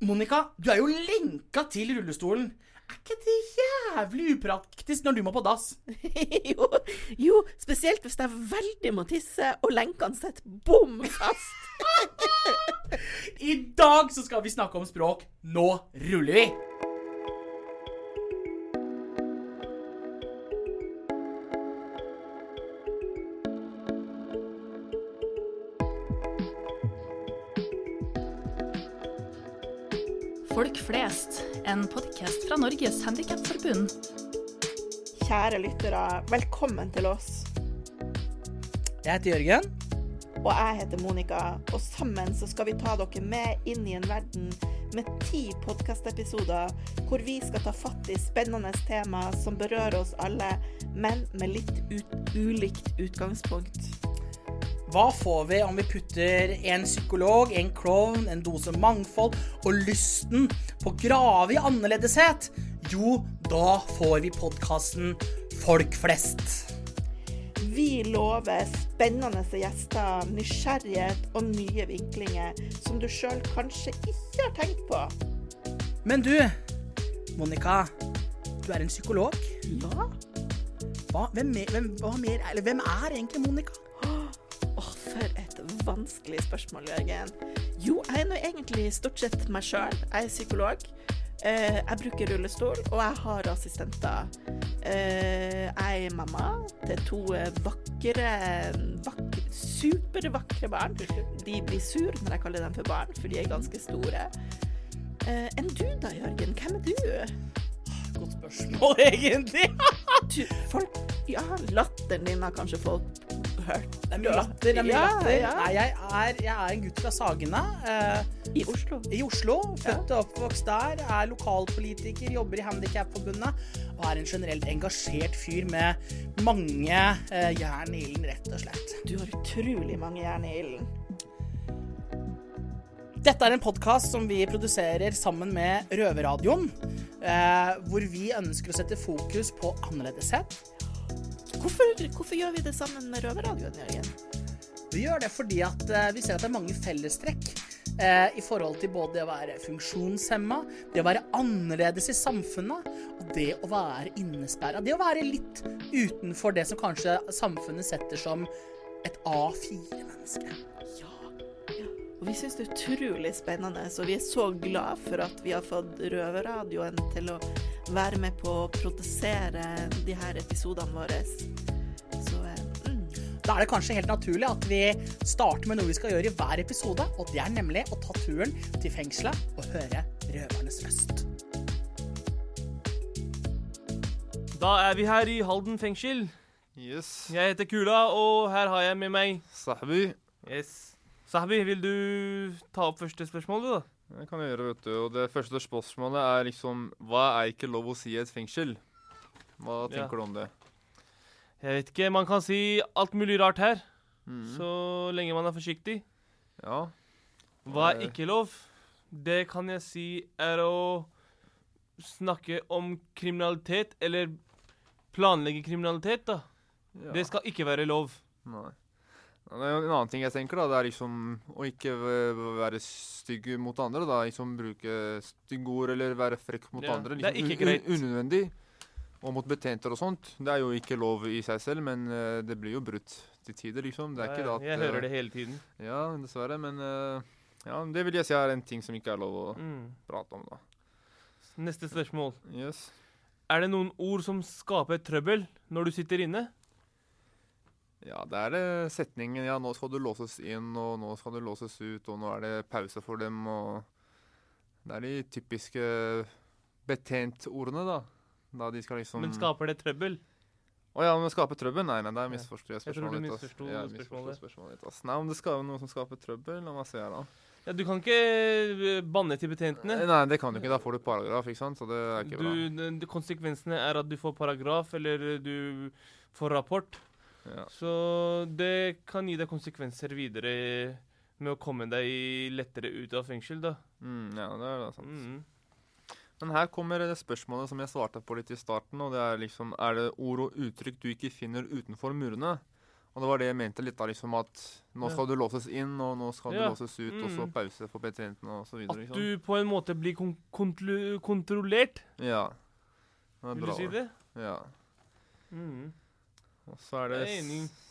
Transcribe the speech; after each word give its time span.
Monica, 0.00 0.46
du 0.56 0.70
er 0.72 0.78
jo 0.80 0.86
lenka 0.88 1.66
til 1.68 1.92
rullestolen. 1.92 2.46
Er 2.88 2.96
ikke 2.96 3.16
det 3.22 3.34
jævlig 3.58 4.30
upraktisk 4.38 5.04
når 5.04 5.18
du 5.18 5.22
må 5.26 5.32
på 5.34 5.42
dass? 5.44 5.74
jo, 6.54 6.66
jo, 7.20 7.42
spesielt 7.60 8.02
hvis 8.02 8.16
jeg 8.18 8.32
veldig 8.54 8.94
må 8.96 9.04
tisse 9.04 9.52
og 9.60 9.74
lenkene 9.76 10.16
sitter 10.16 10.42
bom 10.64 11.02
fast. 11.04 11.84
I 13.52 13.60
dag 13.76 14.08
så 14.10 14.24
skal 14.24 14.42
vi 14.42 14.56
snakke 14.56 14.80
om 14.80 14.88
språk. 14.88 15.28
Nå 15.44 15.68
ruller 16.08 16.40
vi! 16.40 16.89
Folk 30.70 30.86
flest, 30.86 31.44
en 31.64 31.86
podkast 31.86 32.48
fra 32.48 32.56
Norges 32.56 33.00
Handikapforbund. 33.04 33.90
Kjære 35.26 35.58
lyttere, 35.58 36.02
velkommen 36.30 36.92
til 36.94 37.08
oss. 37.10 37.40
Jeg 39.02 39.16
heter 39.16 39.32
Jørgen. 39.32 39.66
Og 40.44 40.52
jeg 40.52 40.76
heter 40.78 41.02
Monica, 41.02 41.40
og 41.74 41.82
sammen 41.82 42.30
så 42.38 42.46
skal 42.46 42.68
vi 42.68 42.76
ta 42.78 42.94
dere 43.00 43.22
med 43.24 43.66
inn 43.72 43.82
i 43.82 43.96
en 43.98 44.06
verden 44.06 44.46
med 44.94 45.10
ti 45.24 45.48
podkastepisoder 45.64 46.70
hvor 47.08 47.26
vi 47.26 47.40
skal 47.42 47.66
ta 47.66 47.74
fatt 47.74 48.06
i 48.06 48.20
spennende 48.22 48.70
tema 48.86 49.24
som 49.42 49.58
berører 49.58 49.98
oss 50.04 50.14
alle, 50.22 50.52
men 50.94 51.26
med 51.32 51.56
litt 51.56 51.82
ut 51.90 52.14
ulikt 52.36 52.94
utgangspunkt. 52.94 53.99
Hva 54.90 55.12
får 55.14 55.44
vi 55.44 55.62
om 55.62 55.76
vi 55.76 55.82
putter 55.86 56.56
en 56.66 56.82
psykolog, 56.82 57.52
en 57.54 57.68
klovn, 57.74 58.24
en 58.26 58.40
dose 58.42 58.72
mangfold 58.74 59.36
og 59.62 59.76
lysten 59.86 60.48
på 60.82 60.90
å 60.90 60.96
grave 60.98 61.54
i 61.54 61.60
annerledeshet? 61.60 62.48
Jo, 62.90 63.20
da 63.46 63.76
får 64.00 64.24
vi 64.24 64.32
podkasten 64.34 65.12
Folk 65.60 65.94
flest. 65.94 66.42
Vi 67.70 68.02
lover 68.08 68.64
spennende 68.72 69.44
gjester, 69.60 70.24
nysgjerrighet 70.32 71.28
og 71.38 71.52
nye 71.52 71.86
vinklinger 71.86 72.58
som 72.80 72.98
du 72.98 73.06
sjøl 73.06 73.38
kanskje 73.52 73.92
ikke 74.00 74.40
har 74.40 74.56
tenkt 74.56 74.82
på. 74.88 75.04
Men 76.02 76.24
du, 76.26 76.34
Monica. 77.38 77.84
Du 78.64 78.72
er 78.74 78.82
en 78.82 78.90
psykolog. 78.90 79.38
Ja? 79.84 80.10
Hva, 81.12 81.28
hvem, 81.36 81.54
hvem, 81.70 81.92
hva 82.02 82.16
mer, 82.18 82.42
eller 82.50 82.66
hvem 82.66 82.82
er 82.82 83.14
egentlig 83.14 83.44
Monica? 83.46 83.89
Et 85.60 85.86
vanskelig 85.86 86.42
spørsmål, 86.42 86.88
Jørgen. 86.88 87.32
Jo, 87.80 88.02
jeg 88.08 88.20
er 88.20 88.28
nå 88.28 88.38
egentlig 88.38 88.86
stort 88.96 89.20
sett 89.20 89.48
meg 89.52 89.64
sjøl. 89.66 89.96
Jeg 90.12 90.24
er 90.24 90.32
psykolog. 90.32 90.86
Eh, 91.44 91.78
jeg 91.80 91.98
bruker 92.02 92.32
rullestol, 92.34 92.80
og 92.92 92.98
jeg 93.00 93.20
har 93.24 93.48
assistenter. 93.52 94.28
Eh, 94.82 95.68
jeg 95.68 96.06
er 96.06 96.16
mamma 96.16 96.50
til 96.86 97.04
to 97.08 97.20
vakre, 97.64 98.32
vakre 99.06 99.44
supervakre 99.52 100.68
barn. 100.68 100.96
De 101.46 101.62
blir 101.66 101.80
sur 101.80 102.12
når 102.22 102.36
jeg 102.36 102.44
kaller 102.44 102.66
dem 102.66 102.74
for 102.74 102.88
barn, 102.88 103.14
for 103.20 103.28
de 103.28 103.40
er 103.40 103.48
ganske 103.48 103.80
store. 103.80 104.28
Eh, 105.28 105.48
enn 105.60 105.68
du 105.68 105.86
da, 106.00 106.12
Jørgen? 106.16 106.56
Hvem 106.56 106.76
er 106.76 106.82
du? 106.88 106.94
Godt 108.18 108.32
spørsmål, 108.38 108.94
egentlig. 109.12 109.68
du 110.36 110.42
folk, 110.68 111.00
ja, 111.28 111.44
latteren 111.72 112.26
din 112.26 112.42
har 112.42 112.52
kanskje 112.56 112.80
folk 112.80 113.39
hørt. 113.66 113.96
Det 114.04 114.12
er 114.16 114.20
mye 114.22 114.34
latter. 114.36 114.58
Det 114.66 114.72
er 114.78 114.86
mye 114.86 114.92
Ja, 114.94 115.02
latter. 115.06 115.30
ja. 115.40 115.50
Nei, 115.60 115.70
jeg 115.74 115.94
er, 116.10 116.40
jeg 116.44 116.54
er 116.54 116.74
en 116.74 116.82
gutt 116.86 117.00
fra 117.04 117.10
Sagene. 117.14 117.62
eh, 117.88 118.52
I 118.60 118.64
Oslo. 118.72 119.00
I 119.12 119.22
Oslo. 119.26 119.56
Født 119.82 120.10
og 120.16 120.18
oppvokst 120.24 120.66
der. 120.66 121.02
Er 121.08 121.26
lokalpolitiker, 121.30 122.32
jobber 122.36 122.58
i 122.62 122.66
Handikapforbundet. 122.66 123.64
Og 123.98 124.04
er 124.10 124.20
en 124.22 124.24
generelt 124.32 124.64
engasjert 124.70 125.36
fyr 125.36 125.68
med 125.70 125.94
mange 126.42 126.90
eh, 127.30 127.50
jern 127.60 127.94
i 127.94 128.04
ilden, 128.08 128.26
rett 128.30 128.48
og 128.52 128.60
slett. 128.64 128.96
Du 129.06 129.16
har 129.18 129.28
utrolig 129.40 129.98
mange 130.00 130.22
jern 130.24 130.44
i 130.48 130.56
ilden. 130.62 130.88
Dette 133.20 133.44
er 133.44 133.52
en 133.52 133.60
podkast 133.60 134.14
som 134.14 134.24
vi 134.30 134.38
produserer 134.48 135.12
sammen 135.12 135.50
med 135.52 135.90
Røverradioen. 135.92 136.70
Eh, 137.20 137.72
hvor 137.90 138.00
vi 138.08 138.30
ønsker 138.32 138.72
å 138.72 138.76
sette 138.78 138.96
fokus 138.96 139.50
på 139.60 139.74
annerledeshet. 139.90 140.56
Hvorfor, 141.60 141.90
hvorfor 142.16 142.38
gjør 142.38 142.54
vi 142.56 142.62
det 142.64 142.72
sammen 142.72 143.10
med 143.12 143.24
Røverradioen, 143.24 143.74
Jørgen? 143.76 144.06
Vi 144.90 145.04
gjør 145.04 145.20
det 145.22 145.28
fordi 145.30 145.60
at 145.62 145.82
eh, 145.92 146.08
vi 146.16 146.22
ser 146.24 146.38
at 146.38 146.42
det 146.42 146.48
er 146.48 146.54
mange 146.54 146.74
fellestrekk 146.74 147.50
eh, 148.00 148.38
i 148.40 148.42
forhold 148.42 148.80
til 148.80 148.90
både 148.94 149.18
det 149.18 149.26
å 149.26 149.28
være 149.28 149.58
funksjonshemma, 149.66 150.62
det 150.94 151.02
å 151.02 151.06
være 151.06 151.22
annerledes 151.36 152.08
i 152.10 152.16
samfunnet, 152.16 152.88
og 153.20 153.34
det 153.36 153.52
å 153.60 153.70
være 153.70 154.14
innesperra. 154.18 154.80
Det 154.82 154.96
å 154.96 155.02
være 155.02 155.26
litt 155.28 155.62
utenfor 155.92 156.56
det 156.56 156.64
som 156.70 156.80
kanskje 156.80 157.20
samfunnet 157.42 157.86
setter 157.86 158.24
som 158.24 158.48
et 159.04 159.20
A4-menneske. 159.28 160.79
Og 162.20 162.26
vi 162.28 162.34
syns 162.36 162.58
det 162.58 162.66
er 162.66 162.74
utrolig 162.74 163.30
spennende, 163.32 163.86
så 163.88 164.04
vi 164.04 164.12
er 164.12 164.20
så 164.20 164.50
glad 164.52 165.00
for 165.06 165.22
at 165.24 165.38
vi 165.40 165.54
har 165.54 165.64
fått 165.64 166.02
Røverradioen 166.12 166.98
til 167.14 167.30
å 167.32 167.38
være 167.96 168.20
med 168.20 168.36
på 168.42 168.52
å 168.66 168.66
produsere 168.74 169.62
de 170.04 170.16
her 170.20 170.36
episodene 170.36 170.92
våre. 170.92 171.22
Så 172.26 172.42
eh, 172.44 172.60
mm. 172.84 172.98
Da 173.46 173.54
er 173.54 173.62
det 173.62 173.70
kanskje 173.72 173.96
helt 173.96 174.12
naturlig 174.12 174.50
at 174.50 174.68
vi 174.68 174.82
starter 175.24 175.70
med 175.70 175.80
noe 175.80 175.88
vi 175.88 175.96
skal 175.96 176.12
gjøre 176.12 176.28
i 176.28 176.34
hver 176.42 176.60
episode, 176.60 177.08
og 177.16 177.32
det 177.32 177.40
er 177.40 177.56
nemlig 177.56 177.86
å 177.88 177.96
ta 178.04 178.12
turen 178.20 178.52
til 178.76 178.92
fengselet 178.92 179.56
og 179.56 179.72
høre 179.72 180.04
røvernes 180.28 180.82
røst. 180.84 181.24
Da 184.60 184.76
er 184.90 185.00
vi 185.00 185.08
her 185.08 185.32
i 185.32 185.40
Halden 185.40 185.80
fengsel. 185.80 186.26
Yes. 186.76 187.30
Jeg 187.32 187.54
heter 187.54 187.64
Kula, 187.64 188.10
og 188.12 188.52
her 188.52 188.68
har 188.68 188.90
jeg 188.90 189.02
med 189.06 189.16
meg 189.16 189.44
Sahbi. 189.56 190.10
Yes. 190.44 190.89
Sahbi, 191.30 191.60
vil 191.66 191.80
du 191.84 191.90
ta 192.74 192.88
opp 192.90 192.98
første 192.98 193.26
spørsmål, 193.28 193.62
du, 193.62 193.70
da? 193.76 193.80
Det 194.18 194.26
kan 194.30 194.40
jeg 194.42 194.50
gjøre, 194.50 194.64
vet 194.72 194.80
du. 194.86 194.90
Og 195.04 195.12
det 195.14 195.28
første 195.30 195.60
spørsmålet 195.62 196.18
er 196.18 196.48
liksom 196.48 196.88
Hva 197.06 197.26
er 197.42 197.52
ikke 197.52 197.68
lov 197.70 197.92
å 197.92 197.96
si 197.98 198.16
i 198.16 198.18
et 198.22 198.30
fengsel? 198.32 198.72
Hva 199.62 199.84
Ja. 199.86 200.00
tenker 200.00 200.16
du 200.18 200.22
om 200.24 200.32
det? 200.34 200.48
Jeg 201.62 201.76
vet 201.76 201.90
ikke. 201.92 202.10
Man 202.12 202.26
kan 202.26 202.40
si 202.42 202.80
alt 202.96 203.12
mulig 203.14 203.38
rart 203.38 203.58
her, 203.58 203.82
Mm. 204.26 204.56
så 204.56 205.12
lenge 205.14 205.34
man 205.34 205.46
er 205.46 205.52
forsiktig. 205.52 206.02
Ja. 206.62 206.88
Hva 207.66 207.90
er 207.94 208.00
Eh. 208.00 208.06
ikke 208.08 208.26
lov? 208.26 208.50
Det 209.12 209.48
kan 209.48 209.68
jeg 209.68 209.82
si 209.82 210.24
er 210.38 210.58
å 210.58 211.04
snakke 212.00 212.60
om 212.70 212.98
kriminalitet, 213.14 213.94
eller 214.00 214.28
planlegge 215.12 215.62
kriminalitet, 215.64 216.24
da. 216.26 216.42
ja. 217.04 217.12
Det 217.12 217.26
skal 217.26 217.40
ikke 217.44 217.64
være 217.66 217.86
lov. 217.86 218.10
Nei. 218.46 218.62
Ja, 218.62 218.68
Det 218.68 218.70
er 218.70 219.39
jo 219.39 219.39
en 219.58 219.90
annen 219.90 220.08
ting 220.08 220.22
jeg 220.22 220.32
tenker, 220.32 220.56
da. 220.60 220.66
Det 220.68 220.76
er 220.78 220.88
liksom 220.90 221.40
å 221.56 221.64
ikke 221.66 221.92
være 222.60 222.78
stygg 222.80 223.48
mot 223.58 223.78
andre. 223.82 224.04
da, 224.06 224.20
Liksom 224.28 224.56
bruke 224.56 225.20
stygge 225.26 225.68
ord 225.68 225.90
eller 225.90 226.14
være 226.14 226.38
frekk 226.38 226.68
mot 226.72 226.84
Ja, 226.84 226.94
andre. 226.94 227.16
det 227.16 227.24
er 227.24 227.32
Liksom 227.34 227.50
ikke 227.50 227.64
greit. 227.64 227.86
un- 227.88 227.96
Unødvendig. 228.04 228.50
Og 229.22 229.34
mot 229.34 229.44
betjenter 229.46 229.92
og 229.92 229.98
sånt. 229.98 230.34
Det 230.38 230.48
er 230.48 230.58
jo 230.62 230.70
ikke 230.72 230.96
lov 230.96 231.26
i 231.26 231.42
seg 231.42 231.60
selv, 231.60 231.82
men 231.82 232.06
uh, 232.08 232.40
det 232.40 232.56
blir 232.58 232.72
jo 232.72 232.80
brutt 232.80 233.18
til 233.44 233.54
tider, 233.54 233.82
liksom. 233.82 234.14
Det 234.16 234.24
er 234.24 234.32
ikke 234.32 234.46
det 234.46 234.54
at 234.54 234.62
jeg 234.62 234.78
eh, 234.80 234.86
hører 234.86 235.00
det 235.02 235.10
hele 235.10 235.28
tiden. 235.30 235.60
Ja, 235.78 236.16
dessverre. 236.16 236.56
Men 236.58 236.78
uh, 236.80 237.20
ja, 237.66 237.84
det 237.84 238.04
vil 238.06 238.14
jeg 238.14 238.24
si 238.24 238.32
er 238.34 238.48
en 238.54 238.62
ting 238.62 238.80
som 238.82 238.94
ikke 238.94 239.12
er 239.12 239.18
lov 239.20 239.34
å 239.34 239.58
Mm. 239.58 239.90
prate 240.08 240.32
om, 240.32 240.46
da. 240.48 240.56
Neste 241.58 241.90
spørsmål. 241.90 242.32
Yes. 242.54 242.90
Er 243.50 243.60
det 243.60 243.68
noen 243.70 243.90
ord 243.98 244.22
som 244.24 244.40
skaper 244.42 244.96
trøbbel 245.04 245.46
når 245.70 245.84
du 245.84 245.90
sitter 245.90 246.20
inne? 246.24 246.48
Ja, 248.06 248.22
det 248.24 248.38
er 248.38 248.52
det 248.54 248.92
setningen 248.94 249.44
Ja, 249.44 249.58
nå 249.60 249.74
skal 249.76 249.90
du 249.92 249.98
låses 250.00 250.38
inn, 250.40 250.70
og 250.78 250.96
nå 251.02 251.12
skal 251.20 251.36
du 251.36 251.42
låses 251.44 251.74
ut, 251.80 252.08
og 252.08 252.20
nå 252.22 252.30
er 252.36 252.46
det 252.46 252.54
pause 252.72 253.02
for 253.04 253.20
dem, 253.20 253.42
og 253.46 253.82
Det 254.86 254.96
er 254.96 255.04
de 255.04 255.14
typiske 255.28 255.84
betjent-ordene, 256.88 257.84
da. 257.84 258.00
Da 258.56 258.70
de 258.72 258.82
skal 258.82 259.02
liksom 259.02 259.22
Men 259.22 259.36
skaper 259.36 259.70
det 259.70 259.78
trøbbel? 259.82 260.16
Å 260.90 261.04
ja, 261.06 261.12
om 261.14 261.22
det 261.22 261.30
skaper 261.30 261.58
trøbbel? 261.58 261.84
Nei, 261.86 262.00
nei, 262.02 262.10
der 262.16 262.26
er 262.26 262.32
misforstår 262.32 262.78
jeg 262.78 262.88
Jeg 262.88 262.96
tror 262.96 263.12
du 263.12 263.20
misforsto 263.22 263.68
Ja, 263.70 263.84
spørsmålet. 263.86 264.40
spørsmålet 264.40 264.80
ditt. 264.80 265.04
Nei, 265.06 265.18
om 265.22 265.28
det 265.30 265.36
skal 265.38 265.58
være 265.58 265.66
noe 265.68 265.78
som 265.82 265.92
skaper 265.92 266.18
trøbbel, 266.18 266.64
la 266.66 266.74
meg 266.74 266.88
se 266.88 266.98
her, 266.98 267.12
da. 267.14 267.20
Ja, 267.66 267.74
Du 267.76 267.84
kan 267.84 268.00
ikke 268.00 268.16
eh, 268.16 269.02
banne 269.04 269.36
til 269.38 269.52
betjentene. 269.52 270.00
Nei, 270.08 270.24
det 270.26 270.40
kan 270.40 270.56
du 270.56 270.58
ikke. 270.58 270.72
Da 270.72 270.80
får 270.82 270.96
du 270.96 271.02
paragraf, 271.04 271.46
ikke 271.46 271.60
sant? 271.60 271.78
Så 271.78 271.86
det 271.86 272.00
er 272.00 272.24
ikke. 272.26 272.40
Du, 272.40 272.80
bra. 272.80 273.10
konsekvensene 273.12 273.78
er 273.78 274.00
at 274.00 274.08
du 274.08 274.16
får 274.18 274.34
paragraf, 274.34 274.94
eller 274.98 275.38
du 275.44 275.92
får 276.34 276.56
rapport. 276.56 276.98
Ja. 277.46 277.64
Så 277.72 278.46
det 278.56 279.04
kan 279.06 279.26
gi 279.28 279.36
deg 279.36 279.48
konsekvenser 279.48 280.12
videre 280.14 280.98
med 281.40 281.54
å 281.54 281.58
komme 281.58 281.86
deg 281.88 282.52
lettere 282.52 282.90
ut 282.92 283.14
av 283.16 283.24
fengsel, 283.24 283.60
da. 283.64 283.74
Mm, 284.02 284.34
ja, 284.36 284.48
det 284.60 284.66
er 284.68 284.78
da 284.84 284.90
sant. 284.92 285.08
Mm. 285.08 285.44
Men 286.40 286.50
her 286.56 286.66
kommer 286.72 286.98
det 286.98 287.16
spørsmålet 287.20 287.68
som 287.68 287.78
jeg 287.80 287.88
svarte 287.92 288.20
på 288.24 288.36
litt 288.36 288.50
i 288.50 288.56
starten, 288.56 289.00
og 289.04 289.12
det 289.12 289.20
er 289.20 289.38
liksom 289.42 289.74
Er 289.78 289.94
det 289.94 290.06
ord 290.18 290.40
og 290.40 290.52
uttrykk 290.56 291.00
du 291.00 291.08
ikke 291.14 291.30
finner 291.32 291.62
utenfor 291.68 292.12
murene? 292.16 292.58
Og 293.14 293.22
det 293.22 293.28
var 293.28 293.38
det 293.42 293.46
jeg 293.50 293.56
mente 293.58 293.82
litt, 293.82 293.96
da, 293.98 294.06
liksom 294.06 294.34
at 294.38 294.82
nå 294.94 295.08
Ja. 295.08 295.12
skal 295.12 295.26
du 295.26 295.34
låses 295.36 295.66
inn, 295.68 296.00
og 296.00 296.16
nå 296.16 296.32
skal 296.32 296.52
Ja. 296.54 296.68
du 296.68 296.74
låses 296.74 296.98
ut, 297.00 297.24
og 297.24 297.30
så 297.30 297.46
Mm. 297.46 297.52
pause 297.52 297.88
for 297.90 297.98
betjentene 298.00 298.60
og 298.60 298.66
så 298.66 298.78
videre. 298.78 299.02
At 299.02 299.12
du 299.16 299.38
på 299.38 299.56
en 299.60 299.66
måte 299.66 299.94
blir 299.98 300.14
kon 300.14 300.36
kontro 300.52 301.18
kontrollert. 301.20 302.00
Ja. 302.18 302.50
Vil 303.42 303.66
du 303.66 303.72
si 303.72 303.86
det? 303.88 304.08
Ja. 304.36 304.62
Mm. 305.52 305.92
Og 306.70 306.78
så 306.86 307.04
er 307.04 307.12
det, 307.12 307.20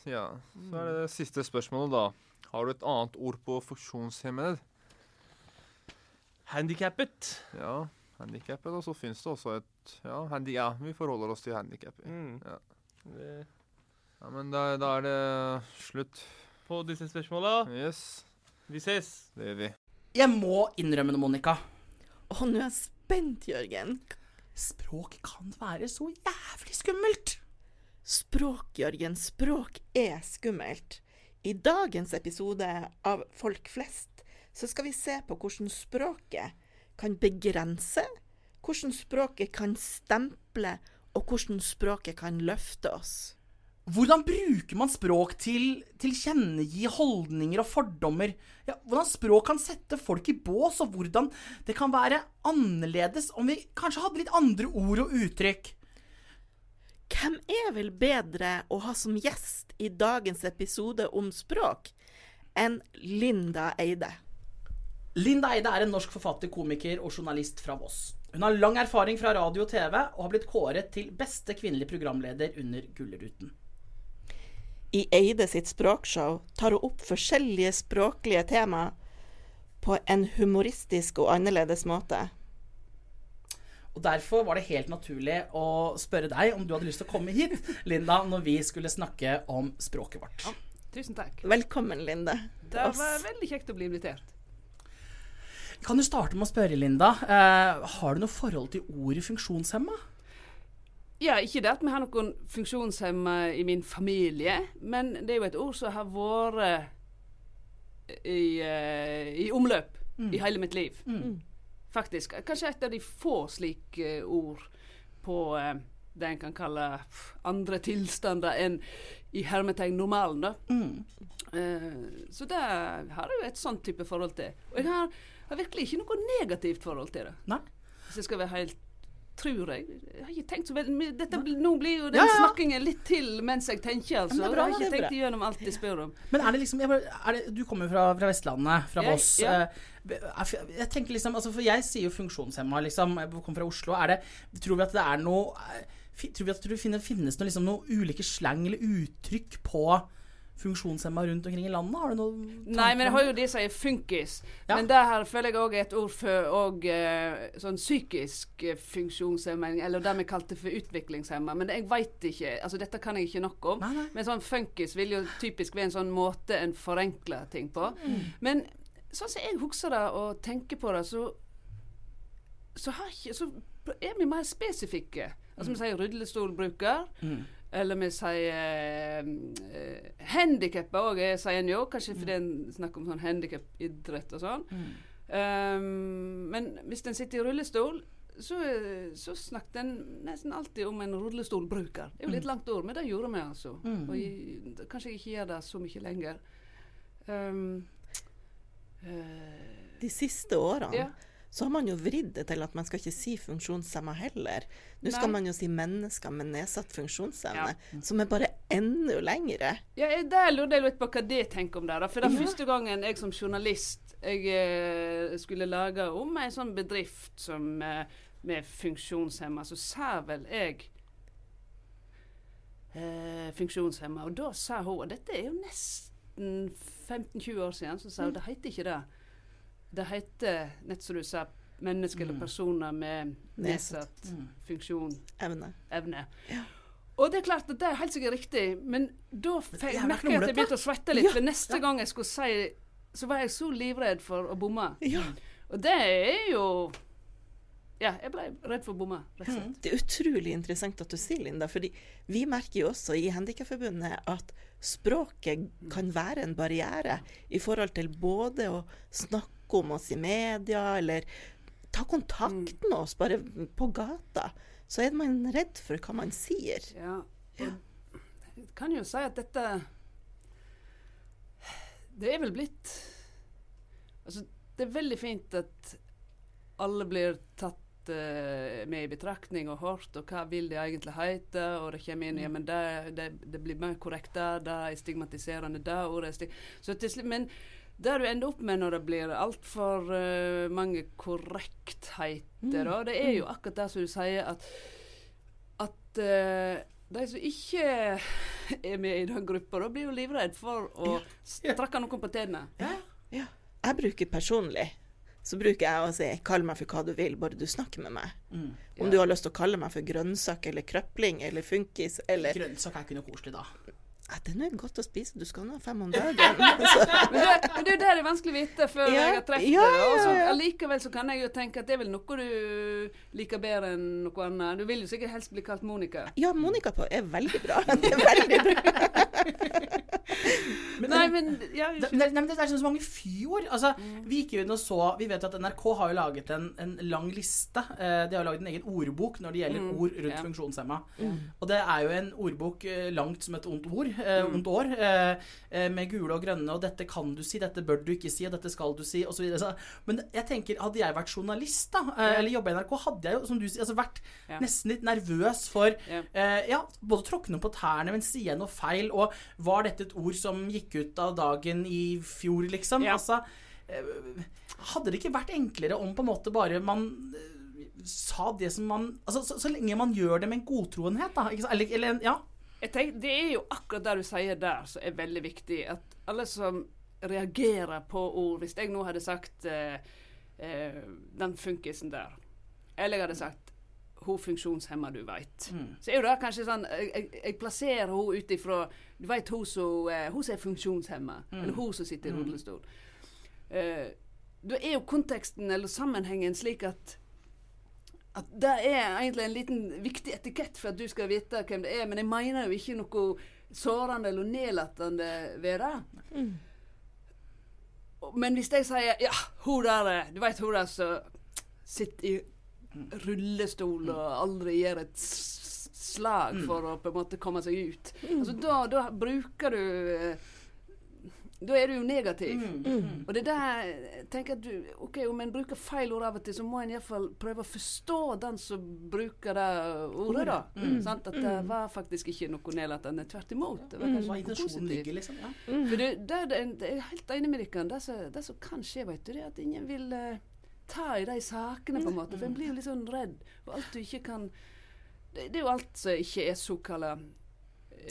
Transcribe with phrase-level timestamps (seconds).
[0.08, 0.26] ja.
[0.72, 2.04] Så er det siste spørsmålet, da.
[2.50, 4.58] Har du et annet ord på funksjonshemmede?
[6.50, 7.36] Handikappet.
[7.60, 7.84] Ja,
[8.18, 12.06] handikappet, og så finnes det også et Ja, handi ja vi forholder oss til handikappet.
[12.06, 12.40] Mm.
[12.46, 12.58] Ja.
[14.20, 15.18] Ja, men da, da er det
[15.80, 16.24] slutt.
[16.70, 17.64] På disse spørsmåla.
[17.74, 18.24] Yes,
[18.70, 19.32] Vi ses.
[19.34, 19.70] det gjør vi.
[20.20, 21.56] Jeg må innrømme det, Monica.
[22.30, 23.96] Å, nå er jeg spent, Jørgen.
[24.54, 27.38] Språk kan være så jævlig skummelt.
[28.10, 30.96] Språk, Jørgen, språk er skummelt.
[31.46, 32.66] I dagens episode
[33.06, 36.56] av Folk flest så skal vi se på hvordan språket
[36.98, 38.02] kan begrense,
[38.66, 40.80] hvordan språket kan stemple,
[41.14, 43.14] og hvordan språket kan løfte oss.
[43.94, 48.34] Hvordan bruker man språk til tilkjennegi holdninger og fordommer?
[48.66, 51.30] Ja, hvordan språk kan sette folk i bås, og hvordan
[51.70, 55.76] det kan være annerledes om vi kanskje hadde litt andre ord og uttrykk?
[57.10, 61.92] Hvem er vel bedre å ha som gjest i dagens episode om språk
[62.58, 64.12] enn Linda Eide?
[65.18, 68.14] Linda Eide er en norsk forfatter, komiker og journalist fra Voss.
[68.32, 71.90] Hun har lang erfaring fra radio og TV, og har blitt kåret til beste kvinnelige
[71.90, 73.52] programleder under Gullruten.
[74.94, 78.92] I Eide sitt språkshow tar hun opp forskjellige språklige tema
[79.82, 82.28] på en humoristisk og annerledes måte.
[84.00, 87.12] Og Derfor var det helt naturlig å spørre deg om du hadde lyst til å
[87.12, 87.58] komme hit,
[87.90, 90.46] Linda, når vi skulle snakke om språket vårt.
[90.96, 91.42] Tusen takk.
[91.44, 92.38] Velkommen, Linde.
[92.64, 94.24] Det var veldig kjekt å bli invitert.
[95.84, 100.00] Kan du starte med å spørre, Linda, eh, har du noe forhold til ordet funksjonshemma?
[101.20, 105.50] Ja, ikke det at vi har noen funksjonshemma i min familie, men det er jo
[105.50, 106.88] et ord som har vært
[108.24, 110.00] i, eh, i omløp
[110.32, 111.04] i hele mitt liv.
[111.94, 112.36] Faktisk.
[112.46, 114.62] Kanskje et av de få slike ord
[115.26, 115.74] på eh,
[116.20, 116.86] det en kan kalle
[117.48, 118.78] andre tilstander enn
[119.32, 120.54] i hermetegn normalen, da.
[121.54, 124.54] Eh, så det har jeg et sånn type forhold til.
[124.74, 125.10] Og jeg har,
[125.50, 127.36] har virkelig ikke noe negativt forhold til det.
[127.50, 127.62] Nei?
[128.08, 128.86] Hvis jeg skal være helt
[129.40, 129.86] Tror jeg.
[129.88, 131.10] Jeg har ikke tenkt så veldig.
[131.20, 132.40] Dette, Nå blir jo den Ja, ja.
[132.42, 134.42] snakkingen litt til mens jeg tenker, altså.
[134.52, 136.12] Bra, jeg har ikke tenkt igjennom alt de spør om.
[136.34, 137.00] Men er det liksom er
[137.38, 139.30] det, Du kommer jo fra, fra Vestlandet, fra Voss.
[139.40, 139.62] ja.
[139.62, 139.88] Eh,
[140.80, 143.16] Jeg tenker liksom, altså For jeg sier jo funksjonshemma, liksom.
[143.20, 143.94] Jeg kommer fra Oslo.
[143.96, 144.20] Er det,
[144.64, 145.84] tror vi at det er noe eh,
[146.20, 149.86] Tror vi at det finnes, finnes noe, liksom, noe ulike slang eller uttrykk på
[150.60, 152.00] funksjonshemma rundt omkring i landet?
[152.02, 154.40] Har du noe Nei, men jeg har jo de som er funkis.
[154.68, 154.76] Ja.
[154.76, 159.80] Men det her føler jeg òg et ord for og, eh, sånn psykisk eh, funksjonshemming,
[159.86, 161.56] eller det vi kalte for utviklingshemma.
[161.58, 162.58] Men jeg veit ikke.
[162.64, 163.84] altså Dette kan jeg ikke nok om.
[163.86, 164.08] Nei, nei.
[164.16, 167.92] Men sånn funkis vil jo typisk være en sånn måte en forenkler ting på.
[168.46, 168.66] Men
[169.12, 171.30] sånn som jeg husker det og tenker på det, så
[172.80, 173.50] så, har ikke, så
[174.02, 175.32] er vi mer spesifikke.
[175.58, 177.08] Altså Vi sier rullestolbruker.
[177.72, 181.84] Eller vi sier uh, handikappa òg, sier en jo.
[181.92, 184.64] Kanskje fordi en snakker om sånn handikapidrett og sånn.
[185.30, 188.00] Um, men hvis en sitter i rullestol,
[188.40, 188.56] så,
[189.20, 189.92] så snakket en
[190.26, 192.14] nesten alltid om en rullestolbruker.
[192.16, 193.76] Det er jo litt langt ord, men det gjorde vi altså.
[194.08, 196.40] Og jeg, kanskje jeg ikke gjør det så mye lenger.
[197.28, 197.64] Um,
[199.04, 201.10] uh, De siste årene ja.
[201.52, 204.66] Så har man jo vridd det til at man skal ikke si funksjonshemma heller.
[205.02, 205.32] Nå skal Nei.
[205.40, 207.74] man jo si mennesker med nedsatt funksjonsevne,
[208.06, 209.72] som er bare enda lengre.
[209.98, 212.00] Ja, det Der lurte jeg litt på hva det tenker om det.
[212.00, 212.08] da.
[212.08, 212.40] For det Ja.
[212.46, 218.06] første gangen jeg som journalist jeg eh, skulle lage om en sånn bedrift som eh,
[218.44, 220.90] med funksjonshemma, så sa vel jeg
[222.96, 224.26] eh, funksjonshemma.
[224.26, 226.76] Og da sa hun Og dette er jo nesten
[227.08, 228.00] 15-20 år siden.
[228.00, 229.00] Så sa hun det heter ikke det.
[229.90, 231.46] Det heter, nett som du sa,
[231.80, 234.26] mennesker eller personer med Nedsatt.
[234.26, 234.44] mm.
[234.68, 235.74] funksjon Evne.
[235.90, 236.26] evne.
[237.20, 240.40] Og det er klart at det er helt sikkert riktig, men da er merka jeg
[240.40, 241.28] at jeg begynte å svette litt.
[241.28, 242.52] Ja, For neste gang jeg skulle si
[243.14, 244.92] så var jeg så livredd for å bomme.
[245.02, 245.24] Ja.
[245.70, 246.66] Og det er jo
[248.00, 249.80] Ja, jeg ble redd for å bomme, rett og slett.
[249.84, 251.90] Det er utrolig interessant at du sier, Linda, fordi
[252.32, 257.18] vi merker jo også i Handikapforbundet at språket kan være en barriere
[257.52, 261.26] i forhold til både å snakke om oss i media, eller
[261.92, 263.40] ta kontakt med oss bare
[263.76, 264.52] på gata.
[264.88, 266.84] Så er man redd for hva man sier.
[266.98, 267.22] Ja.
[267.60, 269.64] Jeg kan jo si at dette
[272.20, 272.94] Det er vel blitt
[274.24, 274.46] Altså,
[274.78, 275.94] det er veldig fint at
[276.80, 281.64] alle blir tatt eh, med i betraktning og hørt, og hva vil det egentlig hete?
[281.82, 282.78] Og det kommer inn ja, men det,
[283.18, 287.50] det, det blir mer korrekt der, det er stigmatiserende, det ordet er stig Men
[288.00, 293.34] det du ender opp med når det blir altfor uh, mange korrektheter, da, det er
[293.36, 294.70] jo akkurat det som du sier, at,
[295.84, 296.80] at uh,
[297.10, 297.84] de som ikke
[298.80, 302.68] er med i den gruppa, da blir jo livredd for å strakke noen på tærne.
[303.34, 303.46] Ja.
[303.80, 304.90] Jeg bruker personlig
[305.50, 308.14] så bruker jeg å si 'kall meg for hva du vil, bare du snakker med
[308.18, 308.36] meg'.
[308.52, 308.72] Mm.
[309.00, 312.54] Om du har lyst til å kalle meg for grønnsak eller krøpling eller funkis eller
[312.54, 313.64] Grønnsak er ikke noe koselig, da.
[314.30, 316.36] Ja, Den er godt å spise, du skal nå ha fem om dagen.
[317.34, 319.36] Men det, men det er jo det det er vanskelig å vite før Ja, jeg
[319.40, 320.00] har truffet ja, det.
[320.00, 320.48] Ja, ja.
[320.54, 324.06] allikevel så kan jeg jo tenke at det er vel noe du liker bedre enn
[324.26, 324.80] noe annet.
[324.82, 326.28] Du vil jo sikkert helst bli kalt Monica.
[326.40, 327.82] ja, Monica på er veldig bra.
[328.00, 330.00] Det er veldig bra.
[331.00, 333.66] Nei, men ja, Det, nei, men det er så mange fjord.
[333.72, 333.94] Altså,
[334.28, 336.92] Vi gikk jo inn og så Vi vet at NRK har jo laget en, en
[337.10, 337.82] lang liste.
[337.98, 340.40] Eh, de har laget en egen ordbok når det gjelder Mm, ord rundt ja.
[340.44, 340.96] funksjonshemma.
[341.62, 344.10] Og det er jo en ordbok eh, langt som et ondt ord.
[344.20, 344.92] Eh, ondt år.
[344.98, 348.32] Eh, eh, med gule og grønne, og dette kan du si, dette bør du ikke
[348.32, 349.46] si, og dette skal du si, osv.
[350.08, 352.04] Men jeg tenker, hadde jeg vært journalist, da,
[352.40, 354.60] eller jobba i NRK, hadde jeg jo, som du sier, altså vært Ja.
[354.60, 356.24] nesten litt nervøs for Ja.
[356.70, 359.12] Ja, både tråkke noen på tærne, men si jeg noe feil.
[359.12, 363.04] Og var dette et ord som gikk ut av dagen i fjor, liksom?
[363.04, 363.14] Ja.
[363.14, 363.42] Altså,
[364.94, 367.08] hadde det ikke vært enklere om på en måte bare man
[368.06, 371.50] sa det som man Altså, så, så lenge man gjør det med en godtroenhet, da.
[371.72, 372.38] Eller, eller ja.
[372.82, 375.82] Tenker, det er jo akkurat det du sier der som er veldig viktig.
[375.92, 376.86] At alle som
[377.22, 379.98] reagerer på ord Hvis jeg nå hadde sagt eh,
[380.58, 381.02] eh,
[381.40, 382.32] den funkisen der,
[382.98, 383.74] eller jeg hadde sagt
[384.24, 385.96] hun funksjonshemma du veit, Mm.
[386.02, 388.80] så er jo det kanskje sånn Jeg, jeg, jeg plasserer hun ut ifra
[389.20, 392.80] Du veit hun som eh, er funksjonshemma, eller hun som sitter i rullestol.
[393.70, 394.08] Eh,
[394.64, 397.18] da er jo konteksten eller sammenhengen slik at
[398.40, 401.94] at det er egentlig en liten viktig etikett for at du skal vite hvem det
[401.96, 403.26] er, men jeg mener jo ikke noe
[403.76, 405.30] sårende eller nedlatende
[405.62, 405.94] ved det.
[406.36, 406.54] Mm.
[408.36, 409.34] Men hvis jeg sier ja,
[409.66, 411.20] hun der, du vet hun der som
[411.90, 412.34] sitter i
[413.26, 418.14] rullestol og aldri gjør et slag for å på en måte komme seg ut.
[418.26, 419.84] Altså da, da bruker du
[420.16, 420.50] eh,
[421.60, 422.62] Da er du jo negativ.
[422.86, 423.26] Mm.
[423.28, 426.44] Og det der jeg tenker at du OK, om en bruker feil ord av og
[426.46, 429.66] til, så må en iallfall prøve å forstå den som bruker det
[430.24, 430.60] ordet, da.
[431.04, 431.28] Sant?
[431.28, 433.28] At det var faktisk ikke noe nedlatende.
[433.28, 433.90] Tvert imot.
[433.92, 434.90] Det var Hva kanskje noe positivt.
[434.94, 435.42] ligger, liksom.
[435.44, 435.52] Ja.
[435.66, 437.84] For det, det, det, det er helt enig med dere.
[437.92, 440.40] Det, det som kan skje, vet du, det er at ingen vil uh,
[440.90, 442.40] ta i de sakene, på en måte.
[442.40, 443.36] For en blir jo litt sånn redd.
[443.68, 444.48] Og alt du ikke kan
[445.30, 447.39] Det, det er jo alt som ikke er såkalt A4.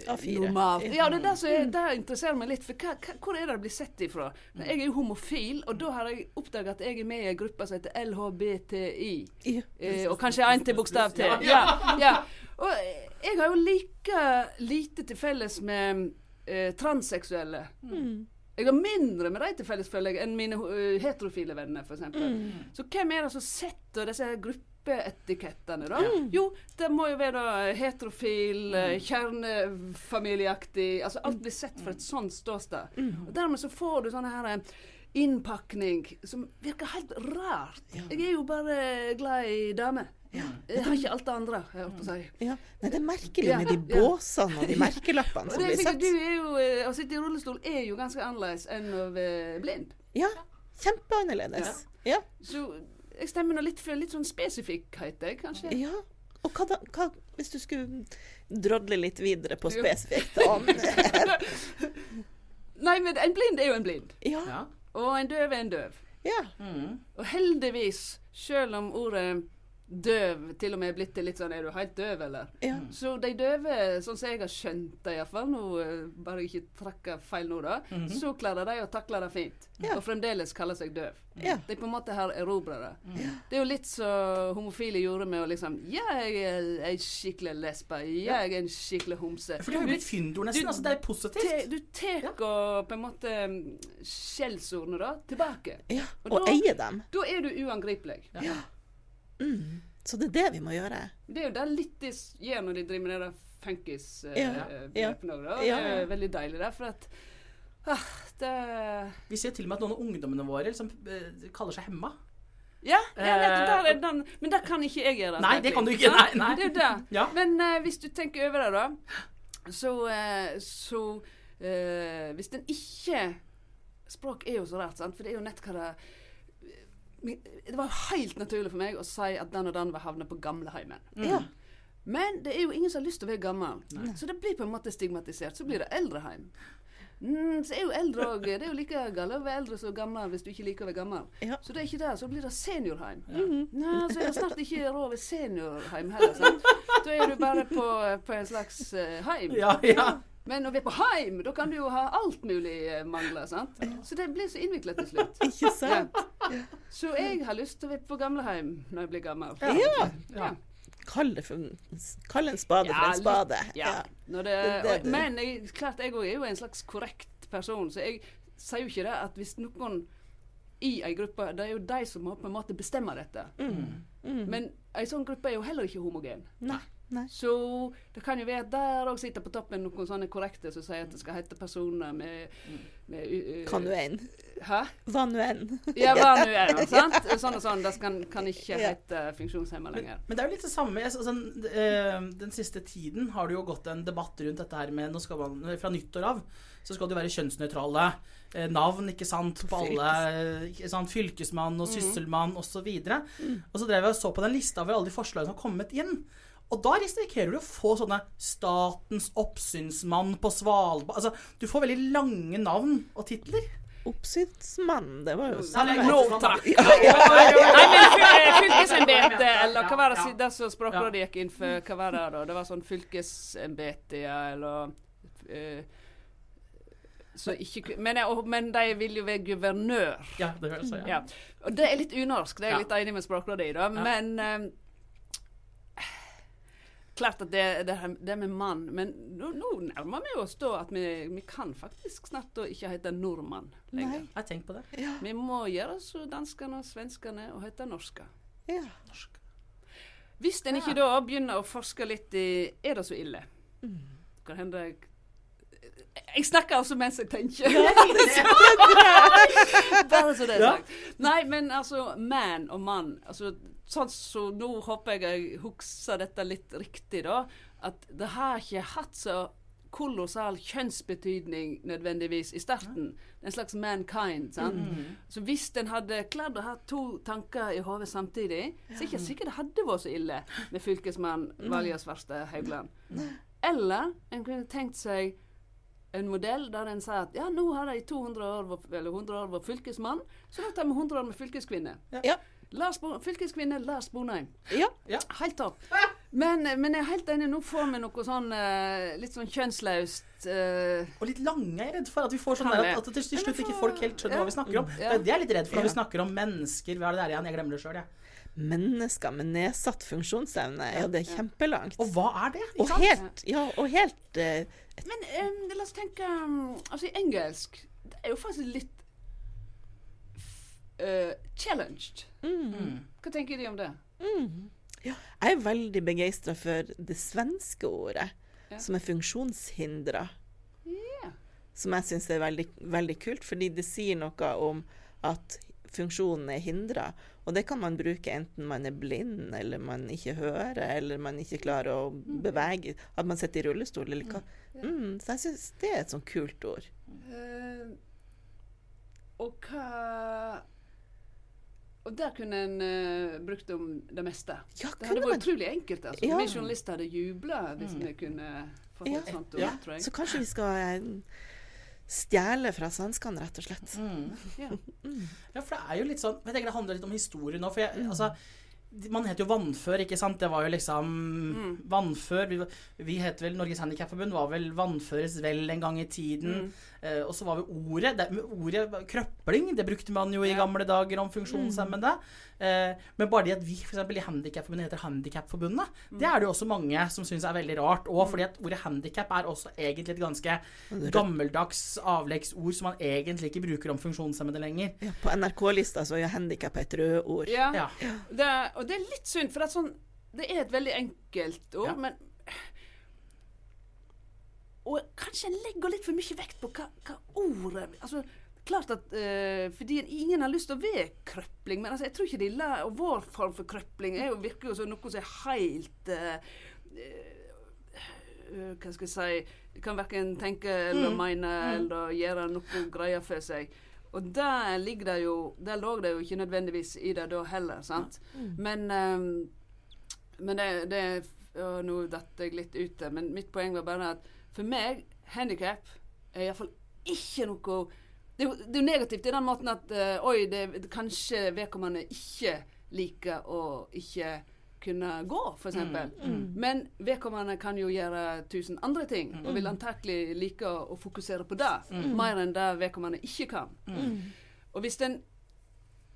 [0.06, 0.84] Normalt.
[0.94, 2.64] Ja, det er der som jeg, der interesserer meg litt.
[2.66, 4.30] For hva, hva, hvor er det det blir sett ifra?
[4.60, 7.40] Jeg er jo homofil, og da har jeg oppdaga at jeg er med i en
[7.40, 9.12] gruppe som heter LHBTI.
[9.48, 9.66] Ja.
[9.78, 11.48] Eh, og kanskje en til bokstav til.
[11.48, 11.62] Ja,
[12.00, 12.14] ja.
[12.58, 12.72] Og
[13.24, 14.24] jeg har jo like
[14.58, 16.08] lite til felles med
[16.46, 17.62] eh, transseksuelle.
[18.58, 22.00] Jeg har mindre med de til felles føler jeg, enn mine eh, heterofile venner, f.eks.
[22.00, 24.40] eksempel Så hvem er det som setter disse her
[24.88, 26.02] gruppeetikettene, da?
[26.32, 29.00] Jo, det må jo være heterofil, mm.
[29.00, 33.00] kjernefamilieaktig Altså alt blir sett fra et sånt ståsted.
[33.26, 34.76] Og dermed så får du sånne her eh,
[35.18, 37.82] innpakning som virker helt rart.
[37.94, 40.14] Jeg er jo bare glad i damer.
[40.28, 42.44] Jeg har ikke alt det andre, jeg holdt på å si.
[42.44, 42.54] Ja.
[42.82, 45.88] Nei, det er merkelig med de båsene og de merkelappene som blir sett.
[45.88, 46.02] satt.
[46.02, 49.56] du er jo, eh, Å sitte i rullestol er jo ganske annerledes enn å være
[49.64, 49.96] blind.
[50.18, 50.28] Ja,
[50.84, 51.86] kjempeannerledes.
[52.06, 52.20] Ja.
[52.44, 52.66] Så
[53.18, 55.72] jeg stemmer nå litt for litt sånn spesifikkhet, jeg, kanskje.
[55.78, 55.92] ja.
[56.46, 58.04] Og hva da, hva, hvis du skulle
[58.48, 60.62] drodle litt videre på spesifikt om
[62.78, 64.12] Nei, men en blind er jo en blind.
[64.22, 64.42] Ja.
[64.46, 64.60] Ja.
[64.98, 65.96] Og en døv er en døv.
[66.26, 66.44] ja.
[66.62, 67.00] Mm.
[67.18, 69.42] Og heldigvis, selv om ordet
[69.88, 72.48] døv til og med blitt til litt sånn Er du helt døv, eller?
[72.60, 72.74] ja.
[72.92, 77.22] Så de døve, sånn som jeg har skjønt det iallfall, nå eh, bare ikke trekker
[77.24, 77.78] feil nå, da,
[78.12, 79.68] så klarer de å takle det fint.
[79.80, 79.94] Ja.
[79.96, 81.16] Og fremdeles kaller seg døv.
[81.38, 81.54] Ja.
[81.68, 82.90] De på en måte har erobra det.
[83.48, 84.08] Det er jo litt så
[84.56, 88.00] homofile gjorde med å liksom Ja, jeg er ei skikkelig lesbe.
[88.10, 89.60] Ja, jeg er en skikkelig homse.
[89.62, 90.62] For det har jo blitt fyndord, nesten.
[90.66, 91.46] Du- altså, det er positivt.
[91.46, 95.78] Te, du tar og på en måte mm, skjellsordene da tilbake.
[95.94, 96.04] ja.
[96.24, 97.02] Og Og da- eier dem.
[97.12, 98.18] Da er du uangripelig.
[99.40, 99.82] Mm.
[100.08, 101.02] Så det er det vi må gjøre.
[101.26, 102.12] Det er jo det litt de
[102.48, 104.52] gjør når de driver med det der funkis uh, Ja,
[104.94, 105.10] ja.
[105.20, 105.58] da.
[105.66, 105.80] Ja.
[105.82, 107.08] Det er veldig deilig, der, For at
[107.86, 108.06] ah,
[108.40, 108.52] det
[109.28, 112.12] Vi ser til og med at noen av ungdommene våre liksom, eh, kaller seg hemma.
[112.86, 114.22] Ja, ja Eh, er den.
[114.40, 115.40] Men det kan ikke jeg gjøre.
[115.42, 116.12] Nei, det kan du ikke.
[116.14, 116.52] Nei, nei.
[116.56, 116.92] Det er det.
[117.16, 117.26] Ja.
[117.34, 123.34] Men uh, hvis du tenker over det, da, så, uh, så uh, Hvis den ikke
[124.08, 125.16] Språk er jo så rart, sant?
[125.16, 126.27] for det er jo nett hva det men
[127.22, 130.38] Det var helt naturlig for meg å si at den og den vil havne på
[130.42, 131.02] gamleheimen.
[131.18, 131.42] Ja.
[132.08, 133.82] Men det er jo ingen som har lyst til å være gammel.
[134.16, 135.58] Så det blir på en måte stigmatisert.
[135.58, 136.46] Så blir det eldreheim.
[137.20, 139.94] Mm, så er jo eldre òg Det er jo like galt å være eldre som
[139.94, 141.26] gammel hvis du ikke liker å være gammel.
[141.42, 141.58] Ja.
[141.62, 142.12] Så det er ikke det.
[142.20, 143.24] Så blir det seniorheim.
[143.28, 146.34] Nei, så er det snart ikke råd ved seniorheim heller.
[146.38, 146.68] Sant?
[147.04, 147.86] Da er du bare på,
[148.26, 149.58] på en slags uh, heim.
[149.58, 150.08] Ja, ja.
[150.48, 153.44] Men når vi er på heim, da kan du jo ha alt mulig eh, mangler.
[153.50, 153.82] sant?
[154.04, 155.42] Så det blir så innvikla til slutt.
[155.48, 156.16] Ikke sant?
[156.90, 159.60] Så jeg har lyst til å være på gamleheim når jeg blir gammel.
[159.60, 160.08] Ja.
[160.32, 160.54] Ja.
[161.08, 161.68] Kall det for
[162.28, 163.60] Kall en spade for en spade.
[163.76, 163.94] Ja.
[164.28, 168.04] Når det, og, men jeg, klart, jeg òg er jo en slags korrekt person, så
[168.04, 168.20] jeg
[168.60, 170.02] sier jo ikke det at hvis noen
[170.84, 173.44] i ei gruppe Det er jo de som på en måte bestemmer dette.
[173.58, 174.44] Mm.
[174.46, 176.44] Men ei sånn gruppe er jo heller ikke homogen.
[176.62, 176.80] Nei.
[177.10, 177.24] Nei.
[177.32, 177.50] Så
[178.12, 181.06] det kan jo være at der òg sitter på toppen noen sånne korrekte som sier
[181.06, 182.52] at det skal hete personer med,
[183.08, 184.18] med uh, uh, Hva nå enn.
[184.68, 184.80] Hæ?
[185.08, 185.62] Hva nå enn.
[185.96, 187.16] Ja, hva nå sant?
[187.40, 187.82] Sånn og sånn.
[187.86, 188.92] Det kan, kan ikke Ja.
[188.92, 190.20] hete funksjonshemma lenger.
[190.28, 191.00] Men det er jo litt det samme.
[191.00, 194.90] jeg- Altså, øh, den siste tiden har det jo gått en debatt rundt dette her
[194.92, 196.42] med nå skal man, Fra nyttår av
[196.84, 198.04] så skal du være kjønnsnøytrale
[198.72, 200.10] navn, ikke sant, på alle
[200.70, 202.80] ikke sant, Fylkesmann og sysselmann osv.
[202.80, 203.18] Og, så
[203.72, 205.62] og så drev jeg og så på den lista over alle de forslagene som har
[205.62, 206.14] kommet inn.
[206.68, 212.10] Og da risikerer du å få sånne Statens oppsynsmann på Svalbard Altså, du får veldig
[212.12, 213.64] lange navn og titler.
[214.08, 216.04] Oppsynsmann, det var jo Nei, samme.
[216.06, 216.64] nå, takk.
[216.78, 221.80] Nei, men fylkesembete, eller hva var det, det som Språkrådet gikk inn for?
[221.84, 222.44] Hva var det da?
[222.48, 224.94] Det var sånn fylkesembete, ja, eller
[225.48, 226.07] eh, så
[227.54, 230.26] ikke, men, jeg- men de vil jo være guvernør.
[230.38, 231.20] Ja, det høres jeg, ja.
[231.20, 231.20] Ja.
[231.64, 232.84] Og det er litt unorsk, det er jeg Ja.
[232.84, 233.88] litt enig med Språkrådet i, da.
[233.88, 234.70] Men eh,
[237.18, 240.92] Klart at det, det, det med mann Men nå, nå nærmer vi oss da at
[240.94, 241.00] vi,
[241.32, 244.20] vi kan faktisk snart da ikke hete nordmann lenger.
[244.20, 244.44] Nei.
[244.44, 244.84] Jeg har på det.
[245.02, 245.16] Ja.
[245.22, 248.26] Vi må gjøre som danskene og svenskene og hete norske.
[248.70, 248.84] ja.
[250.38, 253.40] Hvis en ikke da begynner å forske litt i Er det så ille?
[254.46, 255.07] Kan hende jeg
[256.36, 257.72] Jeg snakker altså mens jeg tenker.
[260.10, 260.94] Bare så det er sagt.
[261.18, 263.12] Nei, men altså Man og mann.
[263.26, 263.54] Altså,
[263.88, 267.44] sånn så Nå håper jeg jeg husker dette litt riktig, da.
[267.82, 269.38] At det har ikke hatt så
[269.94, 273.14] kolossal kjønnsbetydning nødvendigvis i starten.
[273.42, 274.52] En slags mankind.
[274.52, 274.82] sant?
[275.28, 279.22] Så hvis en hadde klart å ha to tanker i hodet samtidig, så er ikke
[279.24, 280.42] sikkert det hadde vært så ille
[280.74, 282.88] med fylkesmann Valja Svarstad Haugland.
[283.64, 285.38] Eller en kunne tenkt seg
[286.16, 289.40] en modell der en sier at ja, nå har de i 200 år, eller 100
[289.42, 291.98] år vært fylkesmann, så da tar vi 100 år med fylkeskvinne.
[292.24, 292.38] Ja.
[292.76, 294.48] Lars Bo fylkeskvinne Lars Bonheim.
[294.76, 294.88] Ja.
[295.40, 295.80] Helt topp.
[296.30, 300.44] Men, men jeg er helt enig, nå får vi noe sånn eh, litt sånn kjønnsløst
[300.44, 302.28] uh, Og litt lange er jeg redd for.
[302.28, 304.42] At vi får sånn at, at til slutt får, ikke folk helt skjønner ja.
[304.42, 304.92] hva vi snakker om.
[305.00, 305.14] Ja.
[305.16, 305.88] Det er jeg er litt redd for når Ja.
[305.88, 307.00] vi snakker om mennesker.
[307.00, 307.48] Hva er det der igjen?
[307.48, 308.36] Jeg glemmer det sjøl, jeg.
[308.58, 311.96] Mennesker med nedsatt funksjonsevne, ja, det er kjempelangt.
[312.02, 312.64] Og hva er det?
[312.82, 317.76] Og helt, ja, og helt eh, Men um, la oss tenke um, Altså, i engelsk
[318.04, 319.04] Det er jo faktisk litt
[320.36, 322.24] f- eh, challenged.
[322.42, 322.98] Mm.
[323.22, 323.90] Hva tenker de om det?
[325.04, 328.30] Ja, jeg er veldig begeistra for det svenske ordet,
[328.70, 328.78] Ja.
[328.82, 330.24] som er funksjonshindra.
[330.86, 331.32] Yeah.
[331.74, 334.82] Som jeg syns er veldig, veldig kult, fordi det sier noe om
[335.24, 335.58] at
[335.94, 337.12] funksjonen er hindra.
[337.46, 341.38] Og det kan man bruke enten man er blind, eller man ikke hører, eller man
[341.40, 342.10] ikke klarer å
[342.44, 344.42] bevege At man sitter i rullestol, eller hva.
[344.82, 346.88] Mm, så jeg syns det er et sånn kult ord.
[347.30, 347.94] Uh,
[349.38, 350.60] og hva
[352.08, 354.54] Og der kunne en uh, brukt om det meste.
[354.80, 356.04] Ja, Det hadde vært man utrolig enkelt.
[356.08, 356.24] altså.
[356.24, 356.38] Ja.
[356.40, 358.50] Vi journalister hadde jubla hvis vi kunne
[358.96, 359.18] fått Ja.
[359.20, 360.02] et sånt ord, tror jeg.
[360.06, 361.10] Så kanskje vi skal eh,
[362.08, 363.98] stjele fra svenskene, rett og slett.
[364.00, 364.30] Mm.
[364.64, 364.70] Ja.
[365.54, 367.70] Ja, for det er jo litt sånn Jeg tenker det handler litt om historie nå.
[367.74, 368.32] For jeg, altså
[369.12, 370.38] man heter jo Vannfør, ikke sant?
[370.40, 371.08] Det var jo liksom
[371.92, 372.46] Vannfør.
[372.48, 372.56] Vi,
[373.04, 376.70] vi het vel Norges Handikapforbund var vel Vannføres vel en gang i tiden.
[376.97, 376.97] Eh,
[377.28, 378.26] og så var vi ordet det,
[378.58, 382.14] Ordet krøpling, det brukte man jo i gamle dager om funksjonshemmede.
[382.58, 386.48] Eh, men bare det at vi for eksempel, i Handikapforbundet heter Handikapforbundet, det er det
[386.48, 388.08] jo også mange som syns er veldig rart.
[388.10, 390.58] Og fordi at ordet handikap er også egentlig et ganske
[391.14, 394.94] gammeldags avleggsord som man egentlig ikke bruker om funksjonshemmede lenger.
[395.04, 397.48] Ja, på NRK-lista så er jo handikap et rødord.
[397.52, 397.70] Ja.
[397.76, 397.88] Ja.
[398.30, 399.92] Det, og det er litt synd, for det er, sånn,
[400.38, 401.94] det er et veldig enkelt ord, Ja.
[402.08, 402.18] men
[404.86, 408.22] Og kanskje en legger litt for mye vekt på hva, hva ordet Altså,
[408.68, 412.28] klart at uh, Fordi ingen har lyst til å være krøpling, men altså, jeg tror
[412.28, 415.20] ikke de la Og vår form for krøpling er jo virker jo som noe som
[415.20, 416.54] er helt uh,
[417.02, 423.20] uh, Hva skal jeg si De kan verken tenke eller mene eller gjøre noe greier
[423.22, 423.68] for seg.
[424.16, 427.82] Og der ligger det jo Der lå det jo ikke nødvendigvis i det da heller,
[427.84, 428.16] sant.
[428.56, 429.28] Men um,
[430.38, 431.02] Men det, det
[431.84, 435.86] Nå datt jeg litt ut der, men mitt poeng var bare at for meg, handikap
[436.34, 436.70] er iallfall
[437.08, 437.86] ikke noe
[438.38, 441.48] det er, jo, det er jo negativt i den måten at uh, oi, det, kanskje
[441.56, 442.52] vedkommende ikke
[442.94, 444.36] liker å ikke
[444.78, 445.74] kunne gå, f.eks.
[445.74, 446.44] Mm.
[446.54, 451.42] Men vedkommende kan jo gjøre tusen andre ting, og vil antakelig like å, å fokusere
[451.50, 452.14] på det, Mm.
[452.14, 453.74] mer enn det vedkommende ikke kan.
[454.70, 455.18] Og hvis den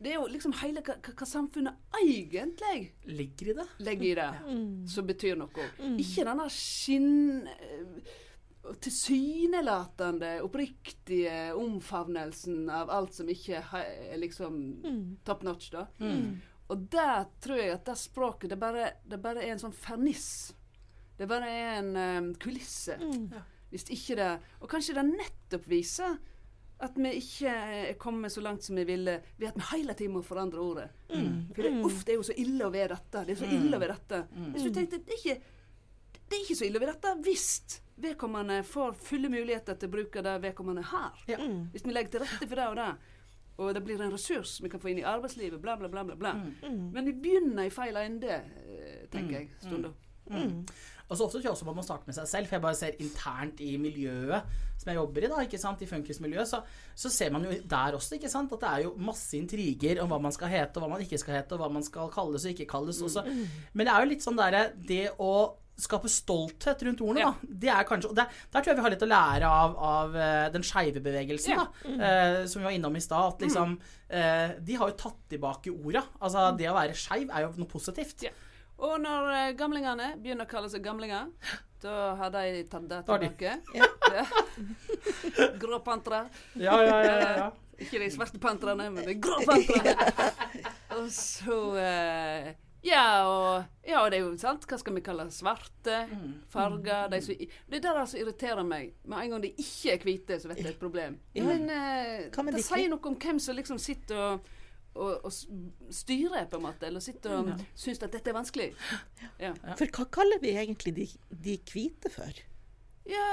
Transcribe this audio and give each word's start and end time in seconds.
Det 0.03 0.11
er 0.13 0.19
jo 0.19 0.27
liksom 0.33 0.53
hele 0.63 0.83
hva, 0.83 0.97
samfunnet 1.29 1.95
egentlig 2.01 2.93
Ligger 3.07 3.53
i 3.53 3.55
det. 3.61 3.67
legger 3.87 4.09
i 4.11 4.15
det, 4.19 4.29
som 4.91 5.07
betyr 5.07 5.37
noe. 5.39 5.69
Ikke 6.03 6.25
denne 6.29 6.49
skinn... 6.51 7.47
eh, 7.47 8.19
Tilsynelatende, 8.83 10.41
oppriktige 10.45 11.53
omfavnelsen 11.59 12.69
av 12.71 12.91
alt 12.95 13.15
som 13.17 13.29
ikke 13.29 13.59
er 13.75 14.19
liksom 14.21 14.59
top 15.27 15.43
notch, 15.43 15.71
da. 15.75 15.87
Og 16.71 16.85
der 16.93 17.27
tror 17.43 17.59
jeg 17.59 17.73
at 17.75 17.85
det 17.91 17.97
språket, 17.99 18.51
det 18.51 18.59
bare, 18.63 18.93
det 19.05 19.19
bare 19.21 19.43
er 19.43 19.53
en 19.57 19.59
sånn 19.65 19.75
ferniss. 19.75 20.55
Det 21.19 21.27
bare 21.29 21.49
er 21.51 21.73
en 21.81 21.91
um, 21.97 22.35
kulisse. 22.41 22.97
Hvis 23.73 23.85
ikke 23.91 24.17
det 24.19 24.31
Og 24.61 24.69
kanskje 24.69 24.95
det 24.99 25.05
nettopp 25.11 25.67
viser 25.69 26.19
at 26.83 26.97
vi 26.99 27.13
ikke 27.19 27.53
er 27.53 27.93
kommet 28.01 28.33
så 28.35 28.43
langt 28.45 28.65
som 28.67 28.77
vi 28.77 28.85
ville 28.89 29.19
ved 29.39 29.49
at 29.53 29.59
vi 29.59 29.69
hele 29.73 29.95
tiden 29.99 30.17
må 30.17 30.23
forandre 30.27 30.61
ordet. 30.63 30.89
For 31.09 31.63
det, 31.63 31.73
uff, 31.87 32.03
det 32.05 32.15
er 32.15 32.21
jo 32.21 32.27
så 32.27 32.37
ille 32.43 32.67
å 32.67 32.73
være 32.75 32.97
dette. 32.97 33.25
Det 33.29 33.37
er 33.37 33.41
så 33.45 33.51
ille 33.59 33.79
å 33.79 33.83
være 33.83 33.97
dette. 34.01 34.23
Hvis 34.53 34.67
du 34.67 34.75
tenkte, 34.75 35.03
det 35.07 35.17
er 35.17 35.21
ikke 35.21 35.59
det 36.33 36.39
er 36.39 36.45
ikke 36.47 36.57
så 36.57 36.65
ille 36.65 36.81
å 36.81 36.83
være 36.83 36.95
dette 36.97 37.11
hvis 37.27 37.49
vedkommende 38.03 38.63
får 38.65 38.95
fulle 38.97 39.29
muligheter 39.29 39.77
til 39.77 39.91
å 39.91 39.93
bruke 39.93 40.23
det 40.25 40.37
vedkommende 40.43 40.85
har. 40.89 41.19
Ja. 41.29 41.37
Hvis 41.75 41.85
vi 41.85 41.93
legger 41.93 42.15
til 42.15 42.25
rette 42.25 42.49
for 42.49 42.57
det 42.59 42.69
og 42.73 42.79
det, 42.81 42.87
og 43.61 43.75
det 43.77 43.83
blir 43.85 44.01
en 44.01 44.15
ressurs 44.15 44.55
vi 44.65 44.71
kan 44.73 44.81
få 44.81 44.91
inn 44.91 45.03
i 45.03 45.05
arbeidslivet, 45.07 45.61
bla, 45.61 45.77
bla, 45.77 45.91
bla. 45.93 46.07
bla, 46.09 46.17
bla. 46.17 46.33
Men 46.65 47.05
vi 47.05 47.13
begynner 47.13 47.69
i 47.69 47.75
feil 47.75 47.99
ende, 48.01 48.41
eh, 48.65 49.05
tenker 49.13 49.43
jeg, 49.43 49.51
stunder. 49.61 49.93
Og 51.13 51.19
så 51.19 51.27
ofte 51.27 51.37
tror 51.37 51.51
jeg 51.51 51.53
også 51.53 51.67
man 51.69 51.77
må 51.77 51.85
starte 51.85 52.09
med 52.09 52.17
seg 52.17 52.29
selv, 52.31 52.49
for 52.49 52.57
jeg 52.57 52.65
bare 52.65 52.79
ser 52.79 52.97
internt 53.05 53.61
i 53.61 53.75
miljøet 53.77 54.49
som 54.83 54.93
jeg 54.93 54.99
jobber 55.01 55.25
i, 55.25 55.31
da, 55.33 55.41
ikke 55.47 55.63
sant, 55.63 55.81
i 55.87 55.89
funkismiljøet, 55.91 56.51
så, 56.53 56.61
så 56.99 57.11
ser 57.15 57.33
man 57.35 57.47
jo 57.49 57.57
der 57.73 57.97
også 57.99 58.19
ikke 58.19 58.31
sant, 58.33 58.53
at 58.53 58.61
det 58.67 58.71
er 58.75 58.85
jo 58.89 58.93
masse 59.09 59.33
intriger 59.39 60.03
om 60.05 60.13
hva 60.13 60.21
man 60.27 60.35
skal 60.35 60.51
hete, 60.53 60.77
og 60.77 60.85
hva 60.85 60.93
man 60.97 61.07
ikke 61.07 61.19
skal 61.23 61.39
hete, 61.39 61.55
og 61.57 61.63
hva 61.65 61.71
man 61.73 61.87
skal 61.87 62.11
kalles 62.13 62.45
og 62.47 62.53
ikke 62.53 62.69
kalles. 62.75 63.01
Også. 63.07 63.25
Men 63.73 63.87
det 63.89 63.93
er 63.95 64.05
jo 64.05 64.11
litt 64.13 64.25
sånn 64.27 64.39
derre 64.39 64.67
Det 64.77 65.05
å 65.23 65.33
skape 65.83 66.07
stolthet 66.13 66.83
rundt 66.85 67.01
ordene, 67.01 67.23
Ja. 67.25 67.31
da. 67.33 67.55
Det 67.63 67.71
er 67.73 67.87
kanskje, 67.89 68.11
og 68.13 68.15
der, 68.19 68.27
der 68.53 68.61
tror 68.61 68.71
jeg 68.71 68.77
vi 68.77 68.83
har 68.85 68.93
litt 68.93 69.03
å 69.03 69.09
lære 69.09 69.49
av, 69.49 69.73
av 69.89 70.17
eh, 70.21 70.49
den 70.53 70.63
skeive 70.69 71.01
bevegelsen, 71.03 71.55
Ja. 71.57 71.65
da. 71.65 71.91
Eh, 71.91 72.47
som 72.47 72.61
vi 72.61 72.67
var 72.69 72.77
innom 72.77 72.95
i 72.99 73.01
stad. 73.03 73.33
At 73.33 73.41
liksom 73.47 73.73
eh, 74.13 74.53
De 74.61 74.77
har 74.79 74.93
jo 74.93 74.99
tatt 75.01 75.17
tilbake 75.33 75.73
orda. 75.73 76.05
Altså, 76.21 76.45
det 76.61 76.69
å 76.71 76.77
være 76.77 76.95
skeiv 76.95 77.33
er 77.33 77.47
jo 77.47 77.55
noe 77.57 77.71
positivt. 77.73 78.27
Ja. 78.29 78.31
Og 78.83 78.97
når 79.03 79.29
eh, 79.33 79.51
gamlingene 79.59 80.15
begynner 80.23 80.49
å 80.49 80.51
kalle 80.51 80.71
seg 80.73 80.83
gamlinger, 80.85 81.31
da 81.83 81.99
har 82.19 82.33
de 82.35 82.65
tatt 82.71 82.89
det 82.91 83.03
tilbake. 83.09 83.59
Ja. 84.13 84.27
Grå 85.57 85.79
pantere. 85.81 86.27
Ja, 86.61 86.75
ja, 86.85 86.97
ja, 87.01 87.13
ja, 87.17 87.29
ja. 87.39 87.47
Ikke 87.81 88.03
de 88.03 88.11
svarte 88.13 88.37
pantrene, 88.43 88.91
men 88.93 89.07
de 89.07 89.15
grå 89.17 89.39
pantrene. 89.49 89.95
og 90.99 91.07
så 91.15 91.61
eh, 91.81 92.51
ja, 92.83 93.05
og, 93.31 93.65
ja, 93.87 94.01
og 94.03 94.11
det 94.11 94.19
er 94.19 94.25
jo 94.25 94.33
sant. 94.43 94.67
Hva 94.67 94.77
skal 94.81 94.97
vi 94.97 95.05
kalle 95.07 95.29
svarte 95.31 96.01
farger? 96.51 97.07
De 97.13 97.21
som, 97.23 97.39
det 97.39 97.79
er 97.79 97.85
det 97.85 97.85
der 97.87 98.01
som 98.11 98.21
irriterer 98.21 98.67
meg. 98.67 98.97
Med 99.07 99.23
en 99.23 99.37
gang 99.37 99.45
de 99.45 99.53
ikke 99.55 99.95
er 99.95 100.07
hvite, 100.09 100.39
så 100.43 100.51
vet 100.51 100.59
jeg 100.59 100.67
det 100.67 100.73
er 100.73 100.75
et 100.75 100.83
problem. 100.83 101.17
Ja. 101.39 101.47
Men 101.47 101.71
uh, 101.71 102.51
det 102.51 102.65
sier 102.67 102.91
noe 102.91 103.13
om 103.13 103.17
hvem 103.23 103.39
som 103.43 103.57
liksom 103.57 103.79
sitter 103.83 104.19
og, 104.27 104.51
og, 104.95 105.25
og 105.25 105.33
styrer, 105.95 106.47
på 106.51 106.59
en 106.61 106.67
måte. 106.67 106.89
Eller 106.89 107.05
sitter 107.05 107.37
og 107.39 107.53
syns 107.75 108.03
at 108.03 108.13
dette 108.13 108.33
er 108.33 108.37
vanskelig. 108.37 108.71
Ja. 109.41 109.53
For 109.79 109.87
hva 109.89 110.09
kaller 110.21 110.43
vi 110.43 110.55
egentlig 110.57 110.95
de, 110.99 111.07
de 111.31 111.59
hvite 111.73 112.13
for? 112.13 112.43
ja 113.09 113.29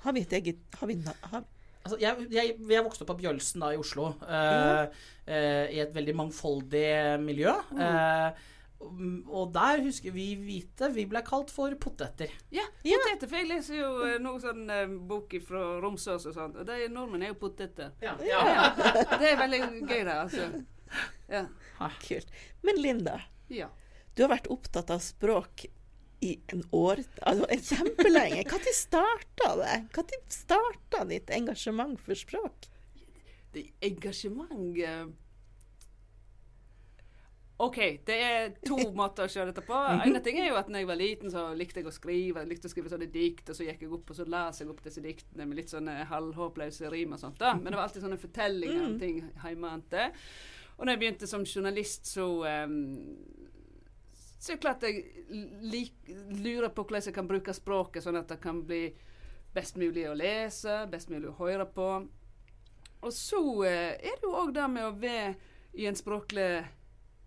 Har 0.00 0.14
vi 0.16 0.22
et 0.24 0.32
eget 0.32 0.78
har 0.80 0.88
vi, 0.88 0.94
har, 1.04 1.42
Altså, 1.80 1.96
jeg, 2.00 2.26
jeg, 2.32 2.54
jeg 2.68 2.84
vokste 2.84 3.04
opp 3.04 3.10
på 3.14 3.18
Bjølsen 3.22 3.62
da 3.64 3.70
i 3.72 3.78
Oslo, 3.80 4.10
eh, 4.28 4.98
eh, 5.24 5.70
i 5.72 5.78
et 5.80 5.94
veldig 5.96 6.12
mangfoldig 6.18 6.88
miljø. 7.24 7.54
Eh, 7.72 8.48
og 8.80 9.50
der 9.52 9.82
husker 9.84 10.12
vi 10.12 10.26
hvite 10.40 10.88
vi 10.92 11.06
ble 11.08 11.20
kalt 11.24 11.50
for 11.52 11.72
poteter. 11.80 12.32
Ja, 12.52 12.64
poteter. 12.84 13.28
For 13.28 13.40
jeg 13.40 13.48
leser 13.50 13.76
jo 13.76 13.88
noen 13.96 14.24
noe 14.24 14.42
sånn 14.44 14.62
eh, 14.72 14.92
bok 15.08 15.36
fra 15.44 15.64
Romsås 15.80 16.28
og 16.30 16.36
sånt, 16.36 16.60
og 16.60 16.68
de 16.68 16.88
nordmenn 16.92 17.24
er 17.24 17.32
jo 17.32 17.40
poteter. 17.40 17.92
Ja, 18.04 18.14
Ja. 18.28 18.44
Det 19.20 19.32
er 19.32 19.40
veldig 19.40 19.62
gøy, 19.80 20.04
det, 20.04 20.14
altså. 20.14 20.50
Ja. 21.30 21.44
Kult. 22.02 22.32
Men 22.66 22.80
Linda, 22.82 23.20
ja. 23.48 23.68
du 24.14 24.24
har 24.24 24.32
vært 24.32 24.50
opptatt 24.50 24.90
av 24.90 24.98
språk 25.04 25.68
i 26.20 26.34
en 26.52 26.64
år, 26.76 27.00
altså 27.22 27.46
en 27.48 27.62
kjempelenge. 27.64 28.42
Når 28.50 28.74
starta 28.76 29.54
det? 29.62 29.76
Når 29.96 30.18
starta 30.34 31.04
ditt 31.08 31.32
engasjement 31.32 32.00
for 32.02 32.18
språk? 32.18 32.68
Det 33.54 33.64
engasjement 33.86 34.76
eh, 34.84 35.06
OK, 37.60 37.78
det 38.08 38.16
er 38.24 38.52
to 38.64 38.78
måter 39.00 39.26
å 39.26 39.32
se 39.32 39.44
dette 39.44 39.64
på. 39.64 39.78
ene 40.06 40.22
ting 40.24 40.38
er 40.40 40.48
jo 40.48 40.58
at 40.60 40.70
når 40.72 40.84
jeg 40.84 40.90
var 40.90 41.00
liten, 41.00 41.32
så 41.32 41.48
likte 41.56 41.82
jeg 41.82 41.90
å 41.90 41.92
skrive. 41.94 42.44
Jeg 42.44 42.52
likte 42.52 42.70
å 42.70 42.72
skrive 42.72 42.92
sånne 42.92 43.10
dikt, 43.12 43.50
og 43.52 43.58
så 43.58 43.66
gikk 43.66 43.84
jeg 43.84 43.92
opp 43.96 44.12
og 44.12 44.16
så 44.16 44.28
las 44.32 44.62
jeg 44.62 44.70
opp 44.72 44.80
disse 44.84 45.04
diktene 45.04 45.48
med 45.48 45.60
litt 45.60 45.72
sånne 45.72 45.98
halvhåpløse 46.08 46.88
rim 46.92 47.16
og 47.16 47.20
sånt. 47.20 47.40
da. 47.40 47.52
Men 47.58 47.72
det 47.72 47.80
var 47.80 47.88
alltid 47.88 48.06
sånne 48.06 48.20
fortellinger 48.22 48.86
om 48.86 48.96
ting 49.00 49.20
hjemmefra. 49.44 50.08
Og 50.80 50.86
når 50.86 50.96
jeg 50.96 51.02
begynte 51.02 51.28
som 51.28 51.44
journalist, 51.44 52.08
så 52.08 52.26
um, 52.64 53.18
Så 54.40 54.54
er 54.54 54.56
det 54.56 54.62
klart 54.64 54.86
jeg 54.88 55.02
lurer 56.40 56.72
på 56.72 56.86
hvordan 56.86 57.04
jeg 57.04 57.14
kan 57.14 57.28
bruke 57.28 57.52
språket 57.52 58.06
sånn 58.06 58.16
at 58.16 58.30
det 58.32 58.38
kan 58.40 58.62
bli 58.64 58.86
best 59.52 59.76
mulig 59.76 60.06
å 60.08 60.16
lese, 60.16 60.86
best 60.88 61.10
mulig 61.12 61.28
å 61.28 61.36
høre 61.36 61.66
på. 61.68 61.88
Og 63.00 63.12
så 63.12 63.40
eh, 63.68 63.98
er 64.00 64.16
det 64.16 64.24
jo 64.24 64.32
òg 64.38 64.54
det 64.56 64.68
med 64.72 64.86
å 64.86 64.94
være 64.96 65.34
i 65.76 65.84
en 65.90 65.98
språklig 65.98 66.48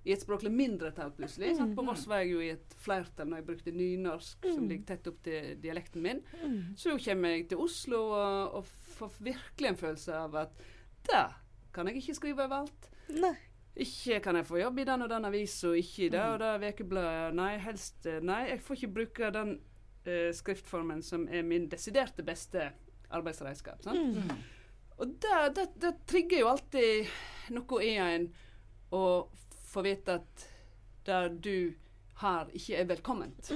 i 0.04 0.12
et 0.12 0.20
språklig 0.20 0.50
mindretall, 0.52 1.14
plutselig. 1.16 1.54
sant? 1.56 1.76
På 1.78 1.86
Voss 1.88 2.04
var 2.12 2.24
jeg 2.26 2.34
jo 2.34 2.42
i 2.44 2.50
et 2.58 2.74
flertall 2.84 3.30
når 3.30 3.40
jeg 3.40 3.48
brukte 3.48 3.72
nynorsk, 3.72 4.48
som 4.52 4.66
ligger 4.68 4.90
tett 4.90 5.08
opp 5.08 5.22
til 5.24 5.54
dialekten 5.64 6.04
min. 6.04 6.20
Så 6.76 6.98
kommer 7.06 7.38
jeg 7.38 7.46
til 7.54 7.62
Oslo 7.64 8.02
og, 8.10 8.58
og 8.60 8.66
får 8.98 9.14
virkelig 9.30 9.70
en 9.70 9.80
følelse 9.80 10.18
av 10.26 10.36
at 10.42 10.66
det 11.08 11.24
kan 11.74 11.88
jeg 11.88 12.02
ikke 12.02 12.18
skrive 12.20 12.44
overalt. 12.50 12.90
Nei. 13.22 13.36
Ikke 13.84 14.20
kan 14.22 14.38
jeg 14.38 14.46
få 14.46 14.60
jobb 14.62 14.84
i 14.84 14.86
den 14.86 15.02
og 15.02 15.10
den 15.10 15.26
avisa, 15.26 15.72
ikke 15.74 16.06
i 16.06 16.10
det 16.14 16.22
og 16.22 16.40
det 16.44 16.74
ukebladet. 16.76 17.34
Nei, 17.38 17.54
helst 17.64 18.06
eh, 18.06 18.20
Nei, 18.22 18.44
jeg 18.52 18.62
får 18.62 18.78
ikke 18.78 18.94
bruke 19.00 19.32
den 19.34 19.56
uh, 20.06 20.30
skriftformen 20.38 21.02
som 21.02 21.26
er 21.26 21.42
min 21.48 21.66
desiderte 21.72 22.26
beste 22.26 22.70
arbeidsredskap. 23.14 23.82
Sant? 23.82 24.20
Og 25.02 25.16
det, 25.22 25.40
det, 25.58 25.68
det 25.82 25.94
trigger 26.10 26.44
jo 26.44 26.52
alltid 26.52 27.10
noe 27.56 27.82
i 27.82 27.96
en 27.98 28.30
å 28.94 29.04
få 29.74 29.82
vite 29.88 30.20
at 30.22 30.48
det 31.08 31.22
du 31.44 31.74
har, 32.22 32.52
ikke 32.54 32.78
er 32.78 32.90
velkomment 32.94 33.50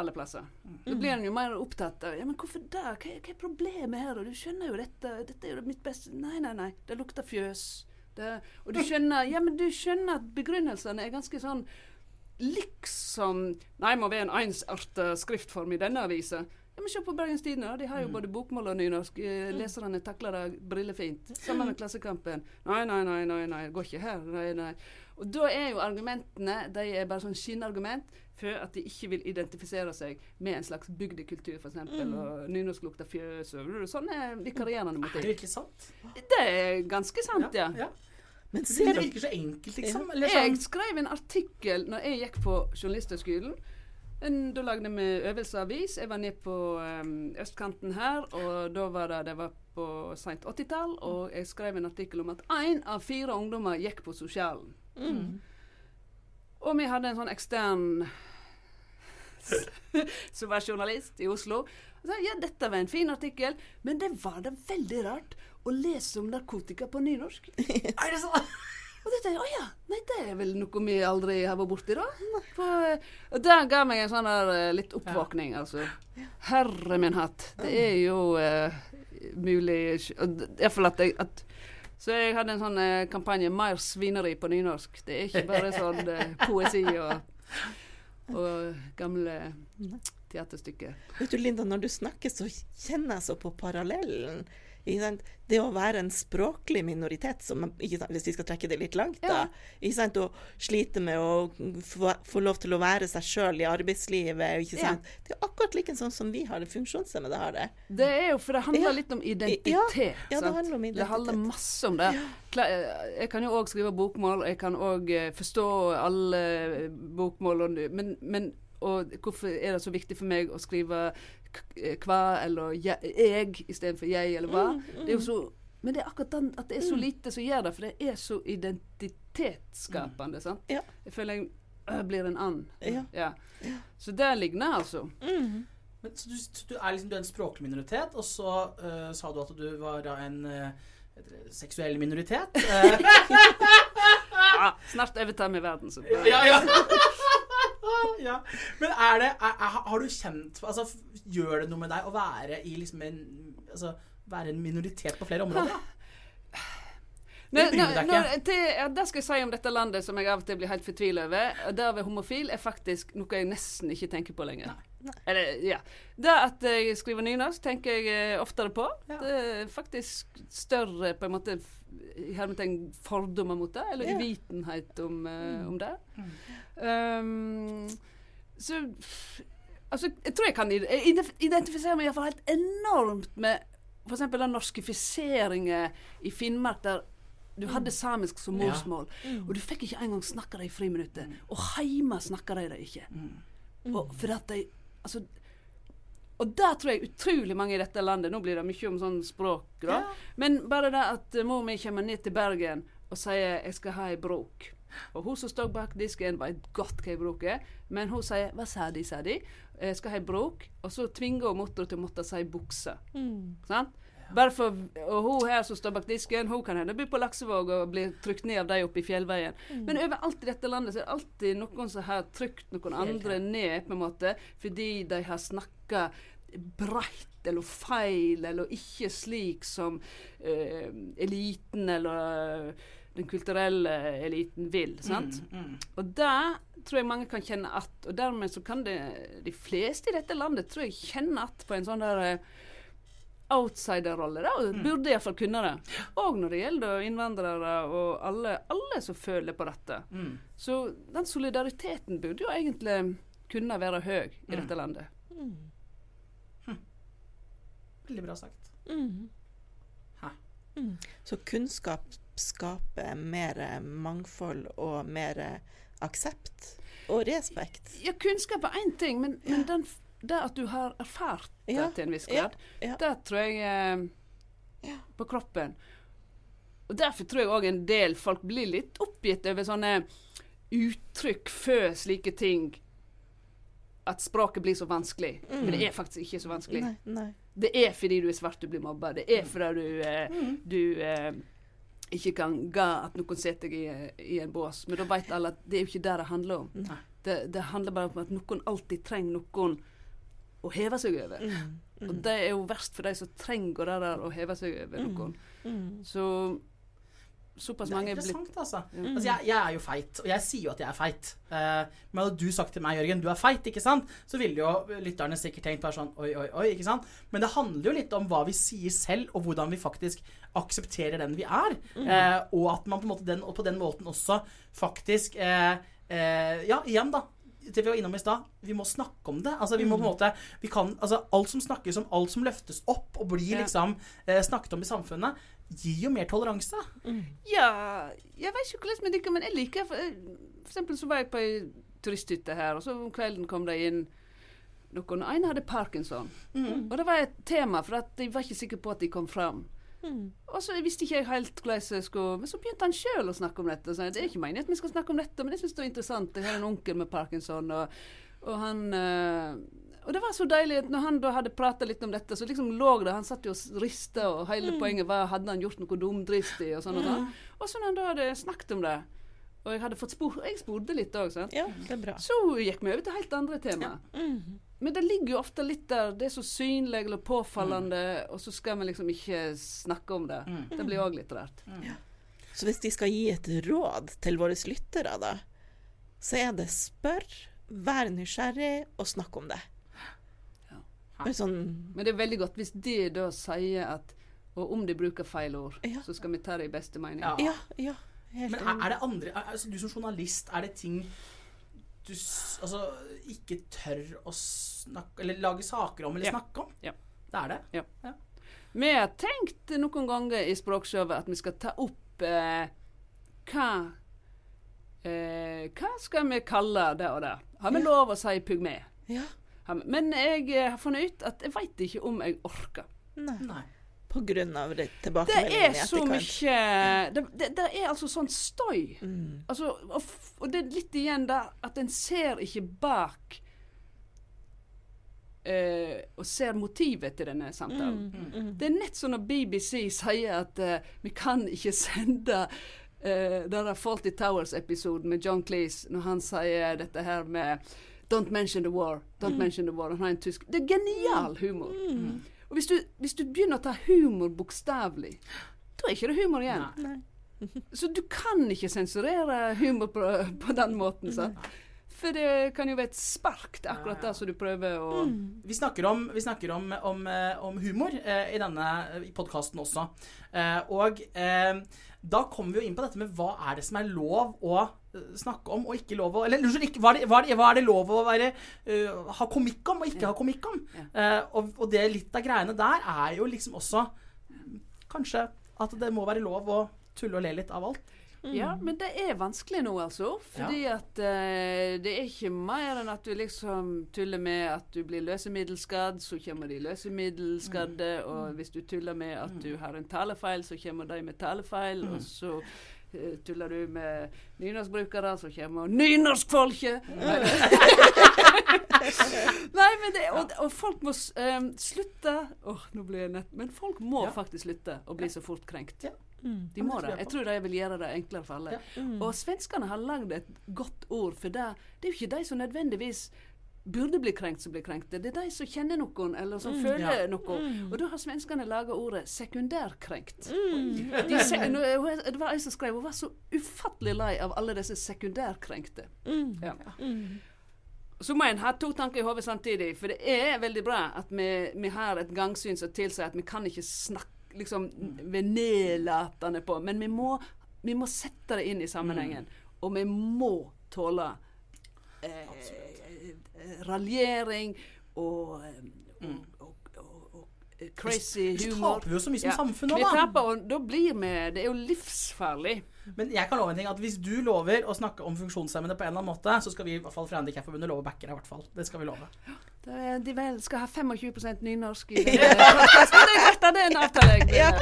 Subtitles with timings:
[0.00, 0.48] alle plasser.
[0.86, 2.80] Da blir en jo mer opptatt av ja, men hvorfor det?
[2.80, 4.18] Hva, hva er problemet her?
[4.20, 5.14] Og du skjønner jo dette.
[5.28, 6.72] Dette er jo mitt beste Nei, nei, nei.
[6.88, 7.64] Det lukter fjøs.
[8.16, 11.62] Det, og du skjønner Ja, men du skjønner at begrunnelsene er ganske sånn
[12.40, 13.42] liksom
[13.82, 16.44] Nei, må være en ensartet skriftform i denne avisa.
[16.90, 17.76] Ja, Se på Bergens Tidende.
[17.78, 19.18] De har jo både bokmål og nynorsk.
[19.22, 21.30] Eh, Leserne takler det brillefint.
[21.38, 22.42] Sammen med Klassekampen.
[22.66, 24.24] Nei, nei, nei, nei, nei, går ikke her.
[24.26, 24.72] Nei, nei.
[25.20, 28.08] Og da er jo argumentene de er bare sånn skinnargument
[28.40, 31.76] for at de ikke vil identifisere seg med en slags bygdekultur, f.eks.
[31.92, 32.14] Mm.
[32.16, 35.90] Og nynorsk lukter fjøs og sånne vikarierende Er det ikke virkelig sant?
[36.16, 37.68] Det er ganske sant, ja.
[37.76, 37.90] ja.
[38.50, 40.08] Men Det virker så enkelt, liksom.
[40.10, 40.64] Eller Jeg sånn.
[40.64, 43.52] skrev en artikkel når jeg gikk på Journalisthøgskolen.
[44.22, 45.96] En- Da lagde vi øvelseavis.
[45.98, 50.44] Jeg var nede på um, østkanten her, og da var det, det var på seint
[50.44, 54.74] 80-tall, og jeg skrev en artikkel om at én av fire ungdommer gikk på sosialen.
[56.60, 57.86] Og vi hadde en sånn ekstern
[60.36, 61.62] som var journalist i Oslo.
[62.02, 65.72] Og sa ja, dette var en fin artikkel, men det var da veldig rart å
[65.72, 67.48] lese om narkotika på nynorsk.
[67.60, 68.46] Er det sånn?
[69.10, 71.70] Og da tenkte jeg, å ja, nei, det er vel noe vi aldri har vært
[71.72, 72.04] borti, da.
[72.54, 75.82] For, og det ga meg en sånn der eh, litt oppvåkning, altså.
[76.46, 77.48] Herre min hatt.
[77.58, 78.76] Det er jo uh,
[79.34, 79.80] mulig
[80.14, 81.42] Iallfall at jeg at,
[81.98, 85.02] Så jeg hadde en sånn eh, kampanje 'Mer svineri på nynorsk'.
[85.04, 87.18] Det er ikke bare sånn eh, poesi og,
[88.30, 89.36] og gamle
[90.30, 90.94] teaterstykker.
[91.18, 94.46] Vet du, Linda, når du snakker, så kjenner jeg så på parallellen.
[94.84, 99.48] Det å være en språklig minoritet, som, hvis vi skal trekke det litt langt, da.
[99.92, 100.16] Sant?
[100.22, 101.50] Og slite med å
[101.82, 104.70] få, få lov til å være seg sjøl i arbeidslivet.
[104.78, 104.92] Ja.
[105.26, 107.66] Det er akkurat like sånn som vi har det, funksjonshemmede har det.
[107.88, 108.94] Det er jo, for det handler Ja.
[109.00, 110.14] litt om identitet.
[110.30, 111.02] Ja, det handler om identitet.
[111.02, 112.14] Det handler masse om det.
[112.56, 115.66] Eh, Jeg kan jo òg skrive bokmål, jeg kan òg forstå
[115.98, 121.10] alle eh, bokmål, men, men og hvorfor er det så viktig for meg å skrive
[121.10, 121.18] eh,
[122.04, 124.66] hva eller jeg, jeg istedenfor jeg eller hva?
[124.76, 125.38] Mm, Det er jo så
[125.80, 127.94] men det er akkurat den, at det er så lite som gjør det, for det
[128.04, 130.40] er så identitetsskapende.
[130.44, 130.60] sant?
[130.68, 130.82] Ja.
[131.04, 131.46] Jeg føler jeg
[131.88, 132.66] øh, blir en and.
[132.84, 133.30] Ja.
[133.98, 135.02] Så der ligner altså.
[135.22, 135.66] Mm.
[136.02, 139.12] Men, så du, så du, er liksom, du er en språklig minoritet, og så uh,
[139.16, 140.68] sa du at du var da en uh,
[141.16, 142.56] det seksuell minoritet.
[142.56, 143.00] Eh,
[144.60, 145.90] Ja, snart overtar vi verden.
[145.90, 146.02] Så.
[146.26, 146.62] ja, ja.
[148.28, 148.36] ja.
[148.80, 150.84] Men er det er, er, Har du kjent Altså,
[151.24, 153.22] gjør det noe med deg å være i liksom en
[153.70, 153.94] Altså,
[154.30, 155.72] være en minoritet på flere områder?
[155.72, 156.60] da?
[157.50, 158.40] Nå, deg ikke.
[158.46, 160.70] til, ja, det skal jeg si om dette landet som jeg av og til blir
[160.70, 161.56] helt fortvila over.
[161.74, 164.76] Der å være homofil er faktisk noe jeg nesten ikke tenker på lenger.
[165.26, 165.78] Eller, ja.
[166.20, 168.84] Det at jeg skriver nynorsk, tenker jeg eh, oftere på.
[169.08, 169.16] Ja.
[169.22, 171.58] Det er faktisk større på en måte
[172.36, 174.16] hermetegn fordommer mot det, eller Ja.
[174.18, 175.66] uvitenhet om, Mm.
[175.68, 175.94] om det.
[176.80, 177.88] Um,
[178.58, 178.82] så
[179.92, 180.70] Altså, jeg tror jeg kan
[181.42, 183.58] identifisere meg iallfall helt enormt med
[184.06, 184.20] f.eks.
[184.30, 185.90] den norskifiseringen
[186.22, 187.00] i Finnmark der
[187.60, 188.70] du hadde samisk som Ja.
[188.72, 189.48] mm.
[189.48, 191.26] og du fikk ikke engang snakke det i friminuttet.
[191.50, 193.02] Og heime snakka de det ikke.
[193.92, 194.64] Og for at de
[195.02, 195.24] Altså
[196.40, 199.18] og der tror jeg utrolig mange i dette landet Nå blir det mye om sånn
[199.24, 199.98] språk, da.
[200.40, 203.92] Men bare det at eh, mor mi kommer ned til Bergen og sier 'jeg skal
[203.92, 204.70] ha ei brok'.
[205.14, 207.60] Og hun som står bak disken, vet godt hva ei brok er,
[207.90, 209.40] men hun sier 'hva sa de', sa de.
[209.80, 212.96] 'Jeg skal ha ei brok', og så tvinger hun mutter'n til å måtte si 'bukse'.
[213.66, 213.94] Sant?
[214.34, 217.72] Bare for, og hun her som står bak disken, hun kan hende bo på Laksevåg
[217.74, 219.56] og bli trykt ned av de oppe i fjellveien.
[219.86, 223.40] Men overalt i dette landet så er det alltid noen som har trykt noen andre
[223.42, 226.08] ned, på en måte, fordi de har snakka
[226.78, 232.74] breit eller feil, eller ikke slik som uh, eliten eller
[233.14, 233.94] den kulturelle
[234.26, 234.96] eliten vil.
[235.02, 235.40] sant?
[235.50, 236.34] Mm, Og det
[236.86, 238.06] tror jeg mange kan kjenne att.
[238.06, 238.98] Og dermed så kan det
[239.44, 242.38] de fleste i dette landet tror jeg kjenne att på en sånn der eh,
[243.50, 244.42] outsiderrolle.
[244.44, 245.72] da, og Burde iallfall kunne det.
[246.22, 250.02] Og når det gjelder innvandrere og alle, alle som føler på dette.
[250.10, 250.30] mm.
[250.56, 250.78] Så
[251.14, 253.16] den solidariteten burde jo egentlig
[253.50, 255.06] kunne være høy i dette landet.
[258.10, 258.72] Veldig bra sagt.
[258.90, 259.28] Mm.
[260.76, 260.96] Mm.
[261.24, 262.04] Så kunnskap
[262.38, 265.60] skaper mer mangfold og mer
[266.00, 266.76] aksept
[267.10, 267.90] og respekt.
[268.04, 269.84] Ja, kunnskap er én ting, men, men den,
[270.22, 272.96] det at du har erfart det Ja, til en viss grad, ja.
[273.00, 274.06] det tror jeg eh,
[274.90, 274.96] Ja.
[275.16, 275.74] på kroppen.
[276.90, 279.92] Og Derfor tror jeg òg en del folk blir litt oppgitt over sånne
[280.74, 282.70] uttrykk før slike ting.
[284.10, 285.40] At språket blir så vanskelig.
[285.50, 286.82] Men det er faktisk ikke så vanskelig.
[286.82, 287.28] Nei, nei.
[287.60, 289.12] Det er fordi du er svart du blir mobba.
[289.14, 291.30] Det er fordi du, eh, du eh,
[292.16, 294.86] ikke kan ga at noen setter deg i, i en bås.
[294.88, 296.90] Men da vet alle at det er jo ikke det det handler om.
[297.22, 299.78] Det, det handler bare om at noen alltid trenger noen
[300.60, 301.44] å heve seg over.
[301.44, 302.08] Mm.
[302.08, 305.06] Og det er jo verst for de som trenger det der å heve seg over
[305.06, 305.36] noen.
[305.64, 305.86] Mm.
[306.06, 306.24] Så
[307.60, 308.80] såpass Det er mange er blitt interessant, altså.
[308.94, 309.08] Mm.
[309.10, 311.30] altså jeg, jeg er jo feit, og jeg sier jo at jeg er feit.
[311.50, 314.14] Eh, men hadde du sagt til meg, Jørgen, du er feit, ikke sant?
[314.30, 317.08] Så ville jo lytterne sikkert tenkt bare sånn oi, oi, oi, ikke sant?
[317.34, 320.24] Men det handler jo litt om hva vi sier selv, og hvordan vi faktisk
[320.58, 321.76] aksepterer den vi er.
[322.00, 324.40] Eh, og at man på den, og på den måten også
[324.76, 325.76] faktisk eh,
[326.08, 327.26] eh, Ja, igjen, da.
[327.60, 329.52] Det vi var innom i stad, vi må snakke om det.
[329.60, 332.42] Altså, vi må på en måte vi kan, altså, Alt som snakkes om, alt som
[332.44, 333.60] løftes opp og blir Ja.
[333.62, 333.96] liksom
[334.26, 335.36] eh, snakket om i samfunnet,
[335.70, 336.76] gir jo mer toleranse.
[337.46, 339.96] Ja, jeg vet ikke hvordan med dere, men jeg liker For,
[340.64, 341.52] for eksempel så var jeg på ei
[342.02, 344.06] turisthytte her, og så om kvelden kom det inn
[344.96, 345.22] noen.
[345.22, 346.30] En hadde parkinson.
[346.54, 346.88] Mm.
[346.90, 349.28] Og det var et tema, for at de var ikke sikre på at de kom
[349.28, 349.66] fram.
[350.48, 353.36] Og så visste ikke jeg helt hvordan jeg skulle Men så begynte han sjøl å
[353.36, 353.94] snakke om dette.
[353.94, 355.82] sa, det er ikke meningen at vi skal snakke om dette, men jeg syns det
[355.82, 356.40] var interessant.
[356.40, 358.00] Jeg har en onkel med parkinson, og,
[358.46, 359.60] og han øh,
[360.06, 362.46] Og det var så deilig at når han da hadde prata litt om dette, så
[362.48, 365.78] liksom lå det Han satt jo og rista, og hele poenget var hadde han gjort
[365.84, 367.28] noe dumdristig, og sånn og sånn.
[367.60, 368.96] Og så når han da hadde snakket om det,
[369.60, 371.52] og jeg hadde fått spor Jeg spurte litt òg, sant.
[371.52, 372.16] Ja, det er bra.
[372.16, 372.32] Så
[372.64, 373.98] gikk vi over til helt andre tema.
[374.80, 376.12] Men det ligger jo ofte litt der.
[376.16, 378.00] Det er så synlig eller påfallende,
[378.32, 380.38] og så skal vi liksom ikke snakke om det.
[380.72, 381.60] Det blir òg litt rart.
[382.56, 385.34] Så hvis de skal gi et råd til våre lyttere, da,
[386.20, 387.26] så er det spør,
[387.70, 389.60] vær nysgjerrig og snakk om det.
[390.72, 390.80] Ja.
[391.20, 391.54] Bare sånn
[391.94, 394.14] Men det er veldig godt hvis de da sier at
[394.56, 396.00] Og om de bruker feil ord, Ja.
[396.02, 397.20] så skal vi ta det i beste mening.
[397.20, 397.36] Ja.
[397.38, 397.94] Ja, ja.
[398.32, 401.04] Helt Men er, er det andre altså, Du som journalist, er det ting
[402.06, 402.80] du altså,
[403.28, 406.32] ikke tør å snakke Eller lage saker om eller Ja.
[406.38, 406.72] snakke om?
[406.82, 406.92] Ja.
[407.30, 408.14] Det er det?
[408.72, 412.68] Vi har tenkt noen ganger i språkshowet at vi skal ta opp eh,
[413.50, 413.68] hva
[415.04, 417.34] eh, Hva skal vi kalle det og det?
[417.60, 417.84] Har vi Ja.
[417.84, 418.78] lov å si pygme?
[419.08, 419.22] Ja.
[419.84, 422.84] Men jeg har funnet ut at jeg veit ikke om jeg orker.
[423.16, 423.38] Nei.
[423.46, 423.62] Nei.
[425.30, 426.10] Det er i så etterkant.
[426.10, 428.96] mye det, det, det er altså sånn støy.
[429.02, 429.46] Mm.
[429.46, 433.40] Altså, og, og det er litt igjen der at en ser ikke bak
[435.44, 438.10] eh, Og ser motivet til denne samtalen.
[438.34, 438.52] Mm.
[438.58, 443.74] Det er nett som når BBC sier at eh, vi kan ikke sende uh, denne
[443.74, 447.70] Faulty Towers-episoden med John Cleese, når han sier dette her med
[448.10, 449.00] Don't mention the war.
[449.20, 449.90] Don't mention the war.
[449.90, 451.70] Han har en tysk Det er genial humor.
[452.50, 455.14] Og hvis du, hvis du begynner å ta humor bokstavelig,
[455.78, 456.66] da er ikke det humor igjen.
[456.82, 456.98] Nei.
[457.78, 460.06] Så du kan ikke sensurere humor på,
[460.42, 461.14] på den måten.
[461.14, 461.50] sant?
[462.00, 465.02] For det kan jo være et spark til akkurat det som du prøver å
[465.44, 468.68] Vi snakker om, vi snakker om, om, eh, om humor eh, i denne
[469.16, 469.84] podkasten også.
[470.32, 471.60] Eh, og eh,
[472.00, 474.54] da kommer vi jo inn på dette med hva er det som er lov å
[474.62, 478.04] eh, snakke om og ikke lov å Eller unnskyld, hva, hva, er det, lov å
[478.06, 478.30] være,
[478.70, 480.62] uh, ha komikk om og ikke ha komikk om?
[480.78, 480.86] Ja.
[480.94, 483.84] Uh, og, og det litt av greiene der er jo liksom også
[484.90, 485.28] Kanskje
[485.60, 486.60] at det må være lov å
[486.98, 487.92] tulle og le litt av alt.
[488.22, 490.18] Ja, men det er vanskelig nå, altså.
[490.34, 494.82] Fordi at uh, det er ikke mer enn at du liksom tuller med at du
[494.84, 497.92] blir løsemiddelskadd, så kommer de løsemiddelskadde.
[498.04, 501.86] Og hvis du tuller med at du har en talefeil, så kommer de med talefeil.
[501.88, 506.80] Og så uh, tuller du med nynorskbrukere, så kommer nynorskfolket.
[509.60, 512.14] Nei, men det, og, og folk må um, slutte
[512.48, 514.12] Åh, nå blir jeg nett Men folk må Ja.
[514.14, 515.84] faktisk slutte å bli så fort krenkt.
[515.84, 515.92] Ja.
[516.22, 516.94] De må det.
[516.98, 518.60] Jeg tror de vil gjøre det enklere for alle.
[519.00, 521.50] Og svenskene har lagd et godt ord for det.
[521.80, 523.10] Det er jo ikke de som nødvendigvis
[523.70, 524.98] burde bli krenkt, som blir krenkte.
[524.98, 527.06] Det er de som kjenner noen, eller som føler Ja.
[527.06, 527.36] noe.
[527.70, 530.30] Og da har svenskene laga ordet sekundærkrenkt.
[531.08, 534.76] De se, det var ei som skrev hun var så ufattelig lei av alle disse
[534.76, 535.84] sekundærkrenkte.
[536.42, 536.54] Ja.
[538.00, 541.10] Så må en ha to tanker i hodet samtidig, for det er veldig bra at
[541.12, 541.26] vi,
[541.60, 544.70] vi har et gangsyn som tilsier at vi kan ikke snakke liksom
[545.02, 547.14] være nedlatende på, men vi må,
[547.62, 549.28] vi må sette det inn i sammenhengen.
[549.60, 550.32] Og vi må
[550.72, 551.10] tåle
[552.06, 554.54] eh, eh, raljering
[555.00, 555.64] og, eh,
[556.00, 556.29] og, og,
[557.76, 558.74] crazy Så humor.
[558.80, 559.36] taper vi jo så mye som Ja.
[559.36, 559.90] samfunn nå, Vi da.
[559.90, 562.62] taper, og da blir vi Det er jo livsfarlig.
[562.96, 565.84] Men jeg kan love en ting, at hvis du lover å snakke om funksjonshemmede på
[565.84, 568.16] en eller annen måte, så skal vi i hvert fall fra Handikapforbundet love backer deg,
[568.16, 568.44] i hvert fall.
[568.56, 569.06] Det skal vi love.
[569.64, 571.94] Det er- De vel skal ha 25 nynorsk i.
[572.04, 574.18] Det er det er en avtale.
[574.18, 574.52] jeg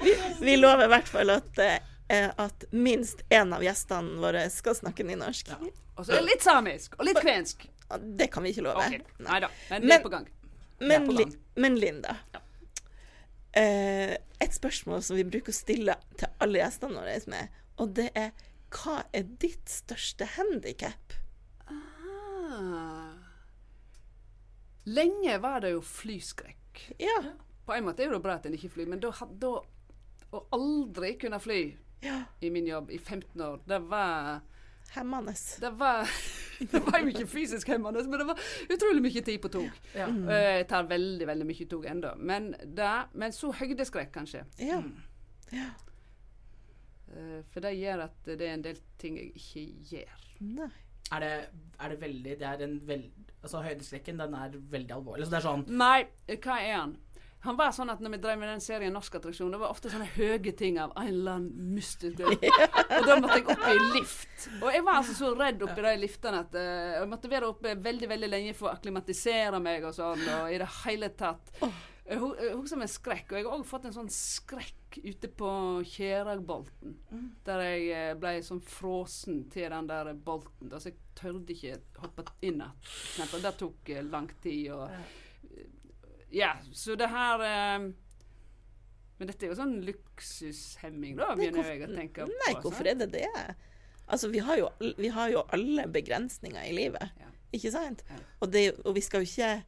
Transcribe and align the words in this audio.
vil- 0.00 0.18
Vi 0.40 0.56
lover 0.56 0.84
i 0.84 0.88
hvert 0.88 1.08
fall 1.08 1.30
at, 1.30 1.58
eh, 2.10 2.30
at 2.38 2.64
minst 2.72 3.22
én 3.30 3.54
av 3.54 3.62
gjestene 3.62 4.18
våre 4.20 4.50
skal 4.50 4.74
snakke 4.74 5.04
nynorsk. 5.06 5.52
Og 5.96 6.04
så 6.06 6.12
er 6.12 6.16
det 6.22 6.24
litt 6.32 6.42
samisk, 6.42 6.94
og 6.98 7.06
litt 7.06 7.20
kvensk. 7.22 7.68
Det 8.20 8.30
kan 8.32 8.44
vi 8.44 8.54
ikke 8.54 8.64
love. 8.66 8.86
Okay. 8.86 9.02
Nei 9.26 9.38
da, 9.44 9.50
men 9.70 9.84
det 9.84 9.98
er 9.98 10.02
på 10.02 10.12
gang. 10.12 10.28
Men, 10.80 11.06
på 11.06 11.16
gang. 11.18 11.34
men 11.60 11.76
Linda. 11.78 12.16
Eh, 13.54 14.16
et 14.42 14.56
spørsmål 14.56 15.02
som 15.06 15.18
vi 15.18 15.26
bruker 15.28 15.54
å 15.54 15.56
stille 15.56 15.94
til 16.18 16.32
alle 16.42 16.58
gjestene 16.58 16.98
våre 16.98 17.18
med, 17.30 17.60
og 17.78 17.92
det 17.98 18.08
er 18.18 18.32
hva 18.74 19.04
er 19.14 19.28
ditt 19.38 19.70
største 19.70 20.26
handikap? 20.34 21.14
Ah. 21.70 23.14
Lenge 24.90 25.38
var 25.38 25.62
det 25.62 25.76
jo 25.76 25.84
flyskrekk. 25.86 26.82
Ja. 26.98 27.20
På 27.64 27.76
en 27.76 27.86
måte 27.86 28.02
er 28.02 28.10
det 28.10 28.18
jo 28.18 28.24
bra 28.24 28.40
at 28.40 28.48
en 28.48 28.56
ikke 28.56 28.72
flyr, 28.74 28.90
men 28.90 29.00
da, 29.00 29.12
da 29.40 29.54
å 30.34 30.42
aldri 30.56 31.14
kunne 31.20 31.38
fly 31.40 31.60
ja. 32.04 32.24
i 32.40 32.50
min 32.52 32.66
jobb 32.66 32.90
i 32.90 32.98
15 32.98 33.40
år, 33.40 33.62
det 33.68 33.78
var 33.88 34.42
Hemmende. 34.94 35.34
Det 35.60 35.70
var, 35.78 36.10
det 36.72 36.82
var 36.86 37.00
jo 37.00 37.10
ikke 37.10 37.26
fysisk 37.26 37.68
hemmende, 37.72 38.04
men 38.06 38.20
det 38.20 38.26
var 38.28 38.42
utrolig 38.70 39.02
mye 39.02 39.24
tid 39.26 39.40
på 39.42 39.50
tog. 39.56 39.80
Ja. 39.94 40.06
Mm. 40.06 40.28
Jeg 40.30 40.68
tar 40.70 40.90
veldig 40.90 41.26
veldig 41.26 41.48
mye 41.48 41.66
tog 41.70 41.88
ennå. 41.90 42.14
Men, 42.18 42.52
men 43.12 43.34
så 43.34 43.50
høydeskrekk, 43.58 44.12
kanskje. 44.14 44.44
Ja. 44.62 44.82
ja. 45.52 45.70
For 47.52 47.62
det 47.62 47.76
gjør 47.78 48.06
at 48.08 48.24
det 48.26 48.40
er 48.42 48.56
en 48.56 48.64
del 48.64 48.78
ting 48.98 49.18
jeg 49.18 49.34
ikke 49.34 49.66
gjør. 49.94 50.24
Nei. 50.44 50.70
Er 51.12 51.20
det, 51.20 51.32
er 51.80 51.88
det 51.92 52.00
veldig 52.00 52.36
Det 52.40 52.46
er 52.48 52.62
en 52.64 52.78
veld... 52.88 53.10
Altså, 53.42 53.60
høydeskrekken, 53.62 54.18
den 54.18 54.34
er 54.34 54.54
veldig 54.70 54.94
alvorlig. 54.94 55.26
Så 55.26 55.34
det 55.34 55.40
er 55.42 55.44
sånn 55.44 55.66
Nei, 55.68 56.06
hva 56.32 56.56
er 56.62 56.78
han? 56.78 56.94
Han 57.44 57.58
var 57.58 57.72
sånn 57.76 57.92
at 57.92 58.00
når 58.00 58.14
vi 58.14 58.20
drev 58.24 58.38
med 58.40 58.48
den 58.48 58.62
serien 58.64 58.94
Norsk 58.96 59.18
attraksjon, 59.18 59.52
det 59.52 59.60
var 59.60 59.72
ofte 59.74 59.90
sånne 59.92 60.08
høye 60.16 60.52
ting 60.56 60.78
av 60.80 60.94
en 60.96 61.08
eller 61.10 61.38
annen 61.38 61.72
mystisk 61.76 62.18
grunn. 62.20 62.38
Og 62.98 63.08
da 63.08 63.16
måtte 63.20 63.40
jeg 63.40 63.48
opp 63.52 63.66
i 63.68 63.74
lift. 63.98 64.46
Og 64.60 64.68
jeg 64.72 64.84
var 64.86 65.00
altså 65.00 65.16
så 65.18 65.32
redd 65.36 65.64
oppi 65.66 65.84
de 65.84 65.96
liftene 66.00 66.44
at 66.46 66.56
uh, 66.56 67.00
jeg 67.00 67.10
måtte 67.10 67.32
være 67.32 67.50
oppe 67.52 67.74
veldig 67.84 68.08
veldig 68.14 68.30
lenge 68.32 68.54
for 68.56 68.70
å 68.70 68.76
akklimatisere 68.76 69.60
meg 69.64 69.84
og 69.84 69.96
sånn, 69.96 70.24
og 70.38 70.54
i 70.54 70.60
det 70.62 70.70
hele 70.84 71.12
tatt. 71.18 71.52
Jeg 71.60 71.74
jeg 72.04 72.52
husker 72.52 72.76
med 72.76 72.90
skrekk, 72.92 73.30
og 73.30 73.38
jeg 73.38 73.46
har 73.46 73.54
òg 73.56 73.62
fått 73.64 73.86
en 73.88 73.94
sånn 73.96 74.10
skrekk 74.12 74.98
ute 75.00 75.30
på 75.40 75.50
Kjeragbolten. 75.88 76.98
Der 77.46 77.62
jeg 77.64 77.86
eh, 77.96 78.10
ble 78.20 78.34
sånn 78.44 78.60
frosen 78.60 79.46
til 79.52 79.72
den 79.72 79.88
der 79.88 80.12
bolten. 80.12 80.68
Så 80.76 80.92
jeg 80.92 80.98
tørde 81.16 81.56
ikke 81.56 81.78
hoppe 82.02 82.26
inn 82.44 82.60
igjen. 82.60 83.32
Det 83.40 83.54
tok 83.60 83.94
eh, 83.94 84.04
lang 84.04 84.28
tid. 84.44 84.68
og 84.76 84.92
ja, 86.34 86.52
så 86.74 86.96
det 86.98 87.06
her 87.12 87.42
um, 87.78 87.92
Men 89.18 89.28
dette 89.30 89.46
er 89.46 89.52
jo 89.52 89.56
sånn 89.60 89.76
luksushemming, 89.86 91.14
da, 91.16 91.28
Nei, 91.30 91.36
begynner 91.38 91.60
hvorfor- 91.62 91.76
jeg 91.78 91.86
å 91.86 91.94
tenke 91.94 92.24
på. 92.26 92.38
Nei, 92.44 92.54
hvorfor 92.64 92.88
er 92.90 92.94
det 92.98 93.06
det? 93.12 93.28
Altså, 94.10 94.28
vi 94.32 94.40
har 94.44 94.58
jo, 94.58 94.68
vi 94.98 95.08
har 95.14 95.30
jo 95.30 95.44
alle 95.54 95.86
begrensninger 95.88 96.66
i 96.68 96.72
livet, 96.76 97.12
Ja. 97.22 97.28
ikke 97.54 97.70
sant? 97.72 98.02
Ja. 98.10 98.16
Og, 98.42 98.50
det, 98.52 98.64
og 98.84 98.94
vi 98.96 99.00
skal 99.06 99.22
jo 99.24 99.30
ikke 99.30 99.64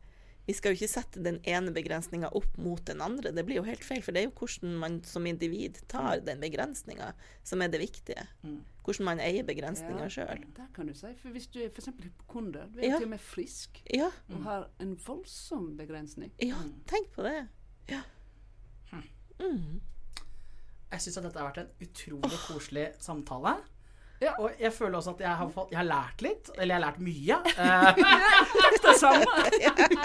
vi 0.46 0.54
skal 0.54 0.70
jo 0.72 0.78
ikke 0.78 0.88
sette 0.92 1.22
den 1.24 1.40
ene 1.44 1.72
begrensninga 1.74 2.28
opp 2.38 2.56
mot 2.62 2.82
den 2.86 3.00
andre. 3.02 3.32
Det 3.34 3.44
blir 3.46 3.56
jo 3.58 3.64
helt 3.66 3.82
feil, 3.84 4.02
for 4.02 4.12
det 4.14 4.20
er 4.22 4.28
jo 4.28 4.34
hvordan 4.38 4.76
man 4.78 4.98
som 5.04 5.26
individ 5.26 5.80
tar 5.90 6.20
den 6.26 6.38
begrensninga, 6.40 7.12
som 7.42 7.62
er 7.62 7.68
det 7.72 7.80
viktige. 7.82 8.26
Mm. 8.44 8.60
Hvordan 8.86 9.04
man 9.08 9.18
eier 9.20 9.42
begrensninga 9.48 10.06
sjøl. 10.08 10.44
Der 10.54 10.68
kan 10.76 10.86
du 10.86 10.94
si. 10.94 11.10
For 11.18 11.34
hvis 11.34 11.48
du 11.50 11.58
er 11.64 11.68
f.eks. 11.74 11.88
hypokonder, 12.04 12.68
du 12.70 12.78
er 12.78 12.86
Ja. 12.92 12.96
til 13.00 13.08
og 13.08 13.10
med 13.16 13.18
frisk 13.20 13.82
Ja, 13.92 14.10
og 14.30 14.42
har 14.44 14.68
en 14.80 14.96
voldsom 15.06 15.76
begrensning. 15.76 16.30
ja, 16.42 16.54
tenk 16.86 17.10
på 17.12 17.22
det. 17.26 17.48
Ja. 17.90 18.02
Mm. 19.40 19.80
Jeg 20.92 21.00
syns 21.02 21.16
at 21.18 21.24
dette 21.26 21.38
har 21.42 21.50
vært 21.50 21.58
en 21.64 21.88
utrolig 21.88 22.38
koselig 22.46 22.86
samtale. 23.02 23.56
Ja. 24.22 24.32
Og 24.40 24.54
jeg 24.60 24.72
føler 24.72 24.96
også 24.98 25.12
at 25.16 25.20
jeg 25.26 25.34
har, 25.40 25.50
fått, 25.52 25.72
jeg 25.74 25.78
har 25.80 25.88
lært 25.88 26.22
litt. 26.24 26.50
Eller 26.56 26.74
jeg 26.74 26.78
har 26.78 26.86
lært 26.86 27.02
mye. 27.04 27.36
Eh, 27.66 28.80
Det 28.86 28.94
samme. 29.00 29.26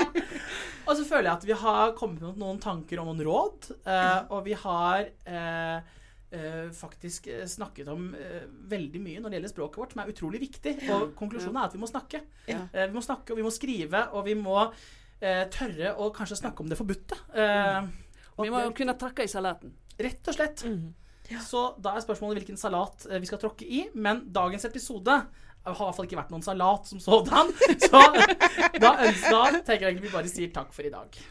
og 0.88 0.94
så 0.98 1.06
føler 1.08 1.30
jeg 1.30 1.34
at 1.38 1.46
vi 1.48 1.58
har 1.64 1.94
kommet 1.98 2.22
med 2.26 2.40
noen 2.42 2.60
tanker 2.62 3.00
og 3.02 3.08
noen 3.12 3.24
råd. 3.28 3.72
eh, 3.86 4.20
og 4.34 4.44
vi 4.48 4.56
har 4.58 5.06
eh, 5.26 5.98
eh, 6.32 6.70
faktisk 6.76 7.30
snakket 7.48 7.92
om 7.94 8.10
eh, 8.18 8.46
veldig 8.72 9.02
mye 9.04 9.20
når 9.24 9.30
det 9.34 9.40
gjelder 9.40 9.54
språket 9.54 9.82
vårt, 9.84 9.96
som 9.96 10.04
er 10.04 10.12
utrolig 10.14 10.42
viktig. 10.44 10.76
Og 10.92 11.14
konklusjonen 11.20 11.62
er 11.62 11.70
at 11.70 11.76
vi 11.78 11.84
må 11.84 11.90
snakke. 11.92 12.24
Vi 12.48 12.88
må 12.96 13.04
snakke, 13.06 13.32
og 13.36 13.40
vi 13.42 13.46
må 13.48 13.54
skrive, 13.54 14.06
og 14.18 14.26
vi 14.28 14.36
må 14.40 14.58
eh, 15.22 15.46
tørre 15.54 15.96
å 16.02 16.10
kanskje 16.16 16.40
snakke 16.42 16.66
om 16.66 16.72
det 16.72 16.80
forbudte. 16.80 17.20
Eh, 17.36 17.84
og 18.38 18.48
Vi 18.48 18.52
må 18.54 18.64
kunne 18.76 18.96
takke 18.98 19.24
i 19.28 19.30
salaten. 19.32 19.72
Rett 20.02 20.28
og 20.32 20.34
slett. 20.36 20.64
Mm. 20.66 20.90
Så 21.44 21.64
da 21.82 21.96
er 21.96 22.04
spørsmålet 22.04 22.42
hvilken 22.42 22.60
salat 22.60 23.06
eh, 23.10 23.22
vi 23.22 23.30
skal 23.30 23.42
tråkke 23.42 23.68
i. 23.68 23.86
Men 23.94 24.26
dagens 24.34 24.66
episode 24.68 25.22
har 25.62 25.76
i 25.76 25.78
hvert 25.78 25.98
fall 25.98 26.08
ikke 26.08 26.20
vært 26.20 26.32
noen 26.34 26.46
salat 26.46 26.90
som 26.90 27.02
sådan. 27.04 27.54
Så 27.88 28.02
da, 28.82 28.96
ønsker, 29.08 29.62
tenker 29.62 29.86
jeg 29.86 29.92
egentlig 29.94 30.10
vi 30.10 30.16
bare 30.16 30.32
sier 30.32 30.54
takk 30.56 30.74
for 30.76 30.88
i 30.88 30.94
dag. 30.94 31.22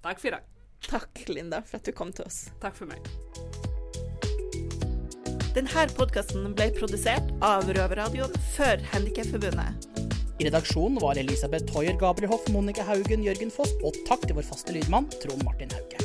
Takk 0.00 0.22
for 0.22 0.32
i 0.32 0.36
dag. 0.38 0.46
Takk, 0.88 1.24
Linda, 1.28 1.60
for 1.66 1.76
at 1.80 1.86
du 1.86 1.92
kom 1.92 2.12
til 2.16 2.24
oss. 2.24 2.46
Takk 2.62 2.78
for 2.78 2.88
meg. 2.88 3.04
Denne 5.50 5.84
podkasten 5.96 6.52
ble 6.56 6.70
produsert 6.76 7.32
av 7.44 7.66
Røverradioen 7.68 8.32
for 8.54 8.80
Handikapforbundet. 8.94 9.90
I 10.40 10.46
redaksjonen 10.46 10.96
var 11.02 11.18
Elisabeth 11.20 11.74
Hoier 11.76 11.98
Gabrielhoff, 12.00 12.46
Monica 12.54 12.86
Haugen, 12.88 13.26
Jørgen 13.26 13.52
Foss 13.52 13.74
og 13.84 13.98
takk 14.08 14.24
til 14.24 14.38
vår 14.38 14.48
faste 14.48 14.72
lydmann 14.72 15.10
Trond 15.20 15.44
Martin 15.44 15.74
Hauge. 15.74 15.99